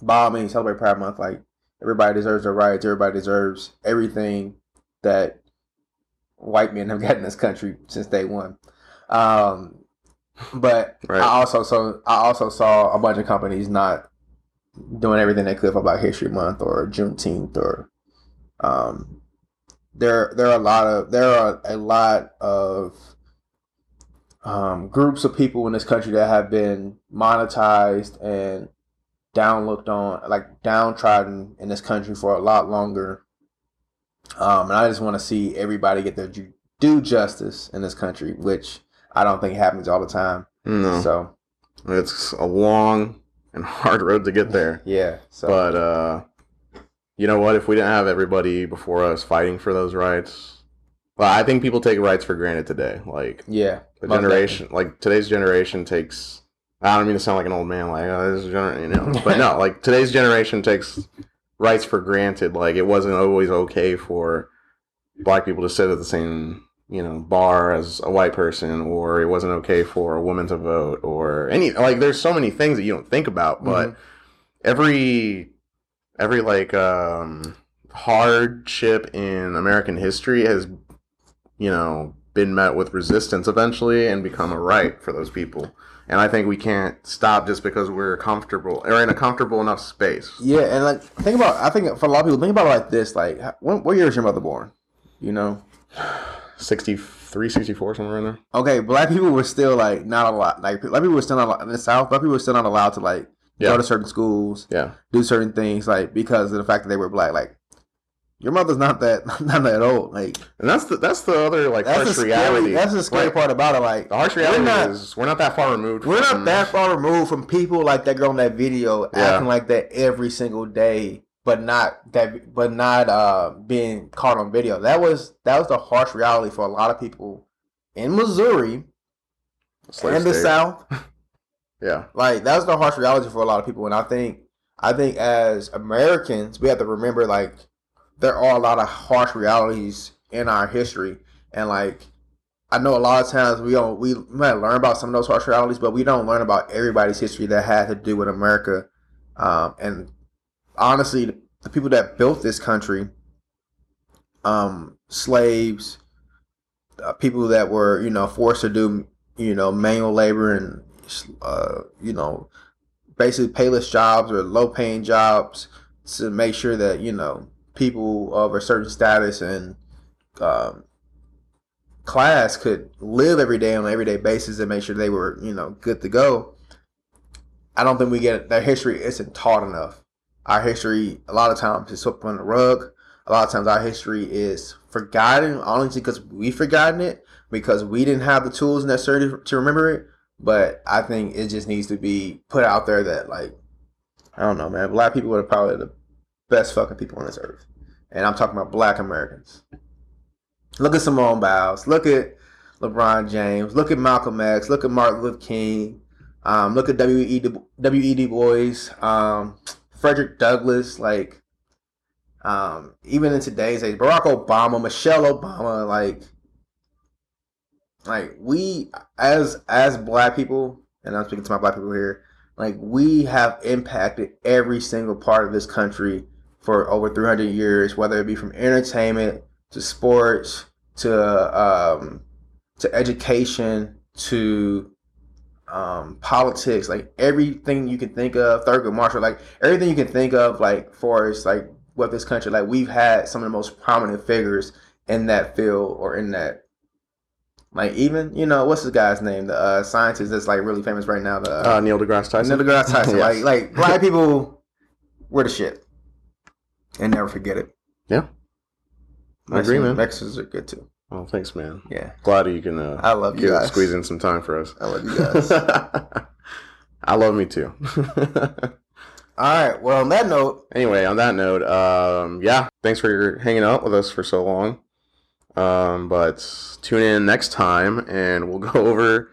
by 0.00 0.16
all 0.24 0.30
means 0.30 0.52
celebrate 0.52 0.78
Pride 0.78 0.98
Month. 0.98 1.18
Like 1.18 1.42
everybody 1.80 2.14
deserves 2.14 2.42
their 2.44 2.52
rights. 2.52 2.84
Everybody 2.84 3.12
deserves 3.14 3.72
everything 3.84 4.54
that 5.02 5.40
white 6.36 6.74
men 6.74 6.88
have 6.88 7.00
gotten 7.00 7.18
in 7.18 7.22
this 7.22 7.36
country 7.36 7.76
since 7.86 8.06
day 8.08 8.24
one. 8.24 8.56
Um, 9.08 9.81
but 10.54 10.98
Right. 11.08 11.20
I 11.20 11.26
also 11.26 11.62
so 11.62 12.00
I 12.06 12.16
also 12.16 12.48
saw 12.48 12.92
a 12.92 12.98
bunch 12.98 13.18
of 13.18 13.26
companies 13.26 13.68
not 13.68 14.08
doing 14.98 15.20
everything 15.20 15.44
they 15.44 15.54
could 15.54 15.72
for 15.72 15.82
Black 15.82 16.00
History 16.00 16.28
Month 16.28 16.62
or 16.62 16.88
Juneteenth 16.88 17.56
or 17.56 17.90
um 18.60 19.22
there 19.94 20.32
there 20.36 20.46
are 20.46 20.58
a 20.58 20.62
lot 20.62 20.86
of 20.86 21.10
there 21.10 21.28
are 21.28 21.60
a 21.64 21.76
lot 21.76 22.32
of 22.40 22.96
um, 24.44 24.88
groups 24.88 25.24
of 25.24 25.36
people 25.36 25.66
in 25.66 25.72
this 25.72 25.84
country 25.84 26.12
that 26.12 26.26
have 26.26 26.50
been 26.50 26.98
monetized 27.14 28.20
and 28.22 28.68
downlooked 29.36 29.88
on 29.88 30.28
like 30.28 30.62
downtrodden 30.62 31.54
in 31.58 31.68
this 31.68 31.80
country 31.80 32.14
for 32.14 32.34
a 32.34 32.40
lot 32.40 32.68
longer 32.68 33.24
um, 34.38 34.70
and 34.70 34.78
I 34.78 34.88
just 34.88 35.00
want 35.00 35.14
to 35.14 35.20
see 35.20 35.56
everybody 35.56 36.02
get 36.02 36.16
their 36.16 36.32
due 36.80 37.00
justice 37.00 37.68
in 37.72 37.82
this 37.82 37.94
country 37.94 38.32
which 38.32 38.80
I 39.14 39.24
don't 39.24 39.40
think 39.40 39.54
it 39.54 39.58
happens 39.58 39.88
all 39.88 40.00
the 40.00 40.06
time 40.06 40.46
No, 40.64 41.00
so 41.00 41.36
it's 41.88 42.32
a 42.32 42.44
long 42.44 43.20
and 43.52 43.64
hard 43.64 44.02
road 44.02 44.24
to 44.24 44.32
get 44.32 44.50
there. 44.50 44.82
yeah 44.84 45.18
so 45.30 45.48
But 45.48 45.74
uh, 45.74 46.24
you 47.16 47.26
know 47.26 47.38
what? 47.38 47.56
If 47.56 47.68
we 47.68 47.76
didn't 47.76 47.90
have 47.90 48.06
everybody 48.06 48.66
before 48.66 49.04
us 49.04 49.22
fighting 49.22 49.58
for 49.58 49.72
those 49.72 49.94
rights, 49.94 50.62
well, 51.16 51.32
I 51.32 51.42
think 51.42 51.62
people 51.62 51.80
take 51.80 51.98
rights 51.98 52.24
for 52.24 52.34
granted 52.34 52.66
today. 52.66 53.00
Like 53.06 53.44
yeah 53.46 53.80
the 54.00 54.08
generation, 54.08 54.68
like 54.70 55.00
today's 55.00 55.28
generation 55.28 55.84
takes. 55.84 56.42
I 56.80 56.96
don't 56.96 57.06
mean 57.06 57.14
to 57.14 57.20
sound 57.20 57.36
like 57.36 57.46
an 57.46 57.52
old 57.52 57.68
man, 57.68 57.90
like 57.90 58.04
oh, 58.04 58.34
this 58.34 58.44
is 58.44 58.52
gener-, 58.52 58.80
you 58.80 58.88
know, 58.88 59.20
but 59.24 59.38
no, 59.38 59.56
like 59.56 59.82
today's 59.82 60.10
generation 60.10 60.62
takes 60.62 61.06
rights 61.58 61.84
for 61.84 62.00
granted. 62.00 62.54
Like 62.54 62.76
it 62.76 62.86
wasn't 62.86 63.14
always 63.14 63.50
okay 63.50 63.94
for 63.96 64.48
black 65.18 65.44
people 65.44 65.62
to 65.62 65.70
sit 65.70 65.90
at 65.90 65.98
the 65.98 66.04
same 66.04 66.64
you 66.92 67.02
know 67.02 67.18
bar 67.20 67.72
as 67.72 68.00
a 68.04 68.10
white 68.10 68.34
person, 68.34 68.82
or 68.82 69.22
it 69.22 69.26
wasn't 69.26 69.52
okay 69.52 69.82
for 69.82 70.14
a 70.14 70.22
woman 70.22 70.46
to 70.48 70.56
vote, 70.58 71.00
or 71.02 71.48
any 71.48 71.70
like. 71.72 71.98
There's 72.00 72.20
so 72.20 72.34
many 72.34 72.50
things 72.50 72.76
that 72.76 72.84
you 72.84 72.92
don't 72.92 73.08
think 73.08 73.26
about, 73.26 73.64
but 73.64 73.88
Mhm. 73.90 73.96
every 74.64 75.50
every 76.18 76.42
like 76.42 76.74
um 76.74 77.56
hardship 77.92 79.10
in 79.14 79.56
American 79.56 79.96
history 79.96 80.44
has 80.44 80.66
you 81.58 81.70
know 81.70 82.14
been 82.34 82.54
met 82.54 82.74
with 82.74 82.92
resistance 82.94 83.46
eventually 83.48 84.06
and 84.06 84.22
become 84.22 84.52
a 84.52 84.58
right 84.60 85.00
for 85.02 85.12
those 85.12 85.30
people. 85.30 85.74
And 86.08 86.20
I 86.20 86.28
think 86.28 86.46
we 86.48 86.56
can't 86.56 86.96
stop 87.06 87.46
just 87.46 87.62
because 87.62 87.88
we're 87.90 88.16
comfortable 88.16 88.82
or 88.84 89.02
in 89.02 89.08
a 89.08 89.14
comfortable 89.14 89.60
enough 89.60 89.80
space. 89.80 90.30
Yeah, 90.40 90.62
and 90.74 90.84
like 90.84 91.02
think 91.02 91.36
about, 91.36 91.56
I 91.56 91.70
think 91.70 91.96
for 91.98 92.06
a 92.06 92.08
lot 92.08 92.20
of 92.20 92.26
people, 92.26 92.40
think 92.40 92.50
about 92.50 92.66
it 92.66 92.70
like 92.70 92.90
this: 92.90 93.14
like, 93.14 93.38
when, 93.60 93.82
what 93.82 93.96
year 93.96 94.06
was 94.06 94.16
your 94.16 94.24
mother 94.24 94.40
born? 94.40 94.72
You 95.20 95.32
know, 95.32 95.62
63, 96.62 97.48
64, 97.48 97.94
somewhere 97.94 98.18
in 98.18 98.24
there. 98.24 98.38
okay, 98.54 98.80
black 98.80 99.08
people 99.08 99.30
were 99.30 99.44
still 99.44 99.76
like 99.76 100.04
not 100.06 100.32
a 100.32 100.36
lot. 100.36 100.62
Like 100.62 100.80
black 100.82 101.02
people 101.02 101.14
were 101.14 101.22
still 101.22 101.36
not 101.36 101.48
allowed- 101.48 101.62
in 101.62 101.68
the 101.68 101.78
South. 101.78 102.08
Black 102.08 102.20
people 102.20 102.32
were 102.32 102.38
still 102.38 102.54
not 102.54 102.64
allowed 102.64 102.94
to 102.94 103.00
like 103.00 103.28
Yeah. 103.58 103.70
go 103.70 103.76
to 103.78 103.82
certain 103.82 104.06
schools, 104.06 104.66
Yeah. 104.70 104.92
do 105.12 105.22
certain 105.22 105.52
things, 105.52 105.86
like 105.88 106.12
because 106.14 106.52
of 106.52 106.58
the 106.58 106.64
fact 106.64 106.84
that 106.84 106.88
they 106.88 106.96
were 106.96 107.08
black. 107.08 107.32
Like, 107.32 107.56
your 108.40 108.50
mother's 108.52 108.76
not 108.76 108.98
that 109.00 109.24
not 109.40 109.62
that 109.62 109.82
old. 109.82 110.12
Like 110.12 110.36
And 110.58 110.68
that's 110.68 110.84
the 110.86 110.96
that's 110.96 111.20
the 111.22 111.46
other 111.46 111.68
like 111.68 111.86
harsh 111.86 112.08
scary. 112.10 112.28
reality. 112.30 112.72
That's 112.72 112.92
the 112.92 113.02
scary 113.04 113.26
Right. 113.26 113.34
part 113.34 113.50
about 113.52 113.76
it. 113.76 113.80
Like 113.80 114.08
The 114.08 114.16
harsh 114.16 114.34
we're 114.36 114.42
reality 114.42 114.64
not- 114.64 114.90
is 114.90 115.16
we're 115.16 115.26
not 115.26 115.38
that 115.38 115.54
far 115.54 115.70
removed. 115.70 116.04
We're 116.04 116.22
from, 116.22 116.38
not 116.40 116.44
that 116.46 116.68
far 116.68 116.96
removed 116.96 117.28
from 117.28 117.46
people 117.46 117.84
like 117.84 118.04
that 118.06 118.16
girl 118.16 118.30
in 118.30 118.36
that 118.38 118.54
video 118.54 119.08
Yeah. 119.14 119.20
acting 119.34 119.46
like 119.46 119.68
that 119.68 119.92
every 119.92 120.30
single 120.30 120.66
day, 120.66 121.22
but 121.44 121.62
not 121.62 122.12
that, 122.12 122.54
but 122.54 122.72
not 122.72 123.08
uh, 123.08 123.54
being 123.66 124.08
caught 124.10 124.38
on 124.38 124.52
video. 124.52 124.80
That 124.80 125.00
was 125.00 125.34
that 125.44 125.58
was 125.58 125.68
the 125.68 125.78
harsh 125.78 126.14
reality 126.14 126.54
for 126.54 126.64
a 126.64 126.68
lot 126.68 126.90
of 126.90 127.00
people 127.00 127.46
in 127.94 128.14
Missouri 128.14 128.84
slave 129.90 130.14
and 130.14 130.24
the. 130.24 130.34
South. 130.34 130.84
Yeah. 131.82 132.04
Like 132.14 132.44
that 132.44 132.54
was 132.54 132.64
the 132.64 132.76
harsh 132.76 132.96
reality 132.96 133.28
for 133.28 133.42
a 133.42 133.44
lot 133.44 133.58
of 133.58 133.66
people, 133.66 133.84
and 133.86 133.94
I 133.94 134.02
think 134.02 134.38
I 134.78 134.92
think 134.92 135.16
as 135.16 135.68
Americans 135.70 136.60
we 136.60 136.68
have 136.68 136.78
to 136.78 136.84
remember 136.84 137.26
like 137.26 137.56
there 138.20 138.36
are 138.36 138.54
a 138.54 138.60
lot 138.60 138.78
of 138.78 138.88
harsh 138.88 139.34
realities 139.34 140.12
in 140.30 140.48
our 140.48 140.68
history, 140.68 141.16
and 141.52 141.68
like 141.68 142.06
I 142.70 142.78
know 142.78 142.96
a 142.96 142.98
lot 142.98 143.24
of 143.24 143.32
times 143.32 143.60
we 143.60 143.72
don't 143.72 143.98
we 143.98 144.14
might 144.30 144.52
learn 144.52 144.76
about 144.76 144.96
some 144.96 145.08
of 145.08 145.12
those 145.12 145.26
harsh 145.26 145.48
realities, 145.48 145.80
but 145.80 145.90
we 145.90 146.04
don't 146.04 146.24
learn 146.24 146.40
about 146.40 146.70
everybody's 146.70 147.18
history 147.18 147.46
that 147.46 147.64
had 147.64 147.88
to 147.88 147.96
do 147.96 148.16
with 148.16 148.28
America. 148.28 148.86
Um, 149.36 149.74
and 149.80 150.08
honestly, 150.76 151.34
the, 151.62 151.70
people 151.70 151.88
that 151.90 152.18
built 152.18 152.42
this 152.42 152.58
country, 152.58 153.08
um, 154.44 154.98
slaves, 155.08 155.98
uh, 157.02 157.12
people 157.12 157.48
that 157.48 157.70
were 157.70 158.00
you 158.02 158.10
know 158.10 158.26
forced 158.26 158.62
to 158.62 158.68
do 158.68 159.06
you 159.36 159.54
know 159.54 159.72
manual 159.72 160.12
labor 160.12 160.54
and 160.54 160.82
uh, 161.42 161.82
you 162.00 162.12
know 162.12 162.48
basically 163.16 163.52
payless 163.52 163.90
jobs 163.90 164.30
or 164.30 164.42
low 164.42 164.68
paying 164.68 165.02
jobs 165.02 165.68
to 166.04 166.30
make 166.30 166.54
sure 166.54 166.76
that 166.76 167.00
you 167.00 167.12
know 167.12 167.48
people 167.74 168.34
of 168.34 168.54
a 168.54 168.60
certain 168.60 168.90
status 168.90 169.40
and 169.40 169.76
um, 170.40 170.84
class 172.04 172.56
could 172.56 172.90
live 173.00 173.38
every 173.38 173.58
day 173.58 173.74
on 173.74 173.86
an 173.86 173.92
everyday 173.92 174.16
basis 174.16 174.58
and 174.58 174.68
make 174.68 174.82
sure 174.82 174.94
they 174.94 175.10
were 175.10 175.38
you 175.42 175.54
know 175.54 175.70
good 175.80 176.00
to 176.00 176.08
go. 176.08 176.54
I 177.74 177.84
don't 177.84 177.96
think 177.96 178.10
we 178.10 178.18
get 178.18 178.48
their 178.48 178.60
history 178.60 179.02
isn't 179.02 179.34
taught 179.34 179.62
enough. 179.62 180.02
Our 180.46 180.60
history 180.60 181.20
a 181.28 181.32
lot 181.32 181.50
of 181.50 181.58
times 181.58 181.90
is 181.90 182.00
swept 182.00 182.24
under 182.24 182.38
the 182.38 182.44
rug. 182.44 182.84
A 183.26 183.32
lot 183.32 183.46
of 183.46 183.52
times 183.52 183.66
our 183.66 183.80
history 183.80 184.24
is 184.24 184.74
forgotten, 184.90 185.58
honestly 185.58 186.00
because 186.00 186.20
we've 186.20 186.54
forgotten 186.54 187.00
it 187.00 187.24
because 187.50 187.84
we 187.84 188.04
didn't 188.04 188.22
have 188.22 188.44
the 188.44 188.50
tools 188.50 188.84
necessary 188.84 189.32
to, 189.44 189.56
remember 189.56 189.90
it. 189.90 190.06
But 190.40 190.82
I 190.86 191.02
think 191.02 191.36
it 191.36 191.48
just 191.48 191.68
needs 191.68 191.86
to 191.88 191.96
be 191.96 192.42
put 192.48 192.64
out 192.64 192.86
there 192.86 193.04
that 193.04 193.28
like 193.28 193.54
I 194.36 194.42
don't 194.42 194.58
know, 194.58 194.68
man. 194.68 194.90
Black 194.90 195.14
people 195.14 195.34
are 195.36 195.42
probably 195.42 195.76
the 195.76 195.92
best 196.48 196.74
fucking 196.74 196.96
people 196.96 197.18
on 197.18 197.26
this 197.26 197.38
earth, 197.40 197.64
and 198.10 198.26
I'm 198.26 198.34
talking 198.34 198.56
about 198.56 198.72
Black 198.72 198.98
Americans. 198.98 199.62
Look 200.78 200.94
at 200.94 201.02
Simone 201.02 201.38
Biles. 201.38 201.86
Look 201.86 202.06
at 202.06 202.36
LeBron 202.80 203.30
James. 203.30 203.76
Look 203.76 203.90
at 203.90 203.98
Malcolm 203.98 204.40
X. 204.40 204.68
Look 204.68 204.84
at 204.84 204.90
Martin 204.90 205.22
Luther 205.22 205.38
King. 205.38 206.00
Um, 206.44 206.74
look 206.74 206.88
at 206.88 206.96
W.E. 206.96 207.38
Du- 207.38 207.66
W.E. 207.80 208.14
Du 208.14 208.28
Bois. 208.28 208.90
Um, 209.00 209.56
Frederick 210.02 210.38
Douglass. 210.38 210.98
Like, 210.98 211.40
um, 212.44 212.94
even 213.04 213.32
in 213.32 213.40
today's 213.40 213.82
age, 213.82 213.96
Barack 213.96 214.24
Obama, 214.24 214.82
Michelle 214.82 215.22
Obama. 215.22 215.88
Like, 215.88 216.20
like 218.04 218.34
we 218.38 218.90
as 219.16 219.62
as 219.68 219.96
Black 219.96 220.36
people, 220.36 220.82
and 221.04 221.16
I'm 221.16 221.24
speaking 221.24 221.44
to 221.44 221.52
my 221.52 221.58
Black 221.58 221.76
people 221.76 221.92
here. 221.92 222.24
Like, 222.58 222.74
we 222.78 223.24
have 223.24 223.58
impacted 223.64 224.32
every 224.44 224.80
single 224.80 225.16
part 225.16 225.46
of 225.46 225.54
this 225.54 225.64
country 225.64 226.24
for 226.60 226.90
over 226.90 227.12
300 227.12 227.44
years, 227.44 227.96
whether 227.96 228.20
it 228.20 228.26
be 228.26 228.34
from 228.34 228.52
entertainment 228.52 229.42
to 229.70 229.80
sports 229.80 230.66
to 230.96 231.58
um, 231.58 232.22
to 232.80 232.94
education 232.94 233.98
to 234.14 234.91
um, 235.72 236.16
politics, 236.20 236.88
like 236.88 237.12
everything 237.18 237.88
you 237.88 237.96
can 237.98 238.10
think 238.10 238.36
of, 238.36 238.64
Thurgood 238.64 238.92
Marshall, 238.92 239.22
like 239.22 239.40
everything 239.62 239.88
you 239.88 239.94
can 239.96 240.06
think 240.06 240.34
of, 240.34 240.60
like 240.60 240.94
for 240.94 241.30
us, 241.30 241.46
like 241.46 241.66
what 241.94 242.10
this 242.10 242.24
country, 242.24 242.52
like 242.52 242.66
we've 242.66 242.88
had 242.88 243.26
some 243.28 243.42
of 243.42 243.46
the 243.46 243.50
most 243.56 243.80
prominent 243.80 244.24
figures 244.26 244.72
in 245.08 245.26
that 245.26 245.56
field 245.56 245.96
or 245.98 246.16
in 246.16 246.30
that, 246.32 246.64
like 247.72 247.94
even 247.94 248.34
you 248.36 248.44
know 248.44 248.66
what's 248.66 248.82
this 248.82 248.92
guy's 248.92 249.22
name, 249.22 249.46
the 249.46 249.56
uh, 249.58 249.82
scientist 249.82 250.30
that's 250.30 250.46
like 250.46 250.60
really 250.60 250.82
famous 250.82 251.06
right 251.06 251.22
now, 251.22 251.40
the 251.40 251.76
Uh, 251.76 251.80
Neil 251.80 251.98
deGrasse 251.98 252.30
Tyson. 252.30 252.56
Neil 252.58 252.66
deGrasse 252.66 252.86
Tyson. 252.92 253.16
Yes. 253.16 253.42
Like 253.42 253.44
like 253.44 253.74
black 253.74 254.00
people, 254.02 254.62
we're 255.30 255.44
the 255.44 255.48
shit, 255.48 255.84
and 257.00 257.14
never 257.14 257.28
forget 257.28 257.56
it. 257.56 257.74
Yeah. 258.08 258.26
I 259.50 259.60
agree, 259.60 259.78
man. 259.78 259.96
Mexicans 259.96 260.36
are 260.38 260.42
good 260.44 260.68
too. 260.68 260.86
Well, 261.12 261.26
thanks, 261.26 261.54
man. 261.54 261.82
Yeah, 261.90 262.12
Glad 262.22 262.46
you 262.46 262.62
can 262.62 262.78
uh, 262.78 262.98
I 263.02 263.12
love 263.12 263.38
you 263.38 263.48
guys. 263.50 263.68
squeeze 263.68 263.92
in 263.92 264.02
some 264.02 264.18
time 264.18 264.40
for 264.42 264.58
us. 264.60 264.74
I 264.80 264.86
love 264.86 265.04
you 265.04 265.16
guys. 265.18 265.52
I 267.04 267.14
love 267.16 267.34
me 267.34 267.44
too. 267.44 267.72
All 269.38 269.68
right. 269.68 269.82
Well, 269.82 270.00
on 270.00 270.08
that 270.10 270.26
note, 270.28 270.66
anyway, 270.74 271.04
on 271.04 271.16
that 271.16 271.34
note, 271.34 271.62
um, 271.64 272.40
yeah, 272.42 272.68
thanks 272.82 273.00
for 273.00 273.38
hanging 273.38 273.62
out 273.62 273.82
with 273.84 273.92
us 273.94 274.10
for 274.10 274.22
so 274.22 274.42
long. 274.44 274.78
Um, 275.54 276.08
but 276.08 276.46
tune 276.80 277.02
in 277.02 277.26
next 277.26 277.52
time 277.52 278.06
and 278.08 278.48
we'll 278.48 278.58
go 278.72 278.86
over 278.86 279.30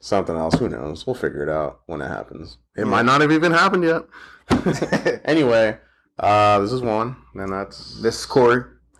something 0.00 0.36
else. 0.36 0.54
Who 0.54 0.68
knows? 0.70 1.06
We'll 1.06 1.14
figure 1.14 1.42
it 1.42 1.50
out 1.50 1.80
when 1.86 2.00
it 2.00 2.08
happens. 2.08 2.58
It 2.76 2.86
might 2.86 3.04
not 3.04 3.20
have 3.20 3.30
even 3.32 3.52
happened 3.52 3.84
yet. 3.84 5.20
anyway, 5.24 5.78
uh, 6.18 6.60
this 6.60 6.72
is 6.72 6.80
Juan, 6.80 7.16
and 7.34 7.52
that's 7.52 8.00
this 8.02 8.20
is 8.20 8.26
Corey. 8.26 8.64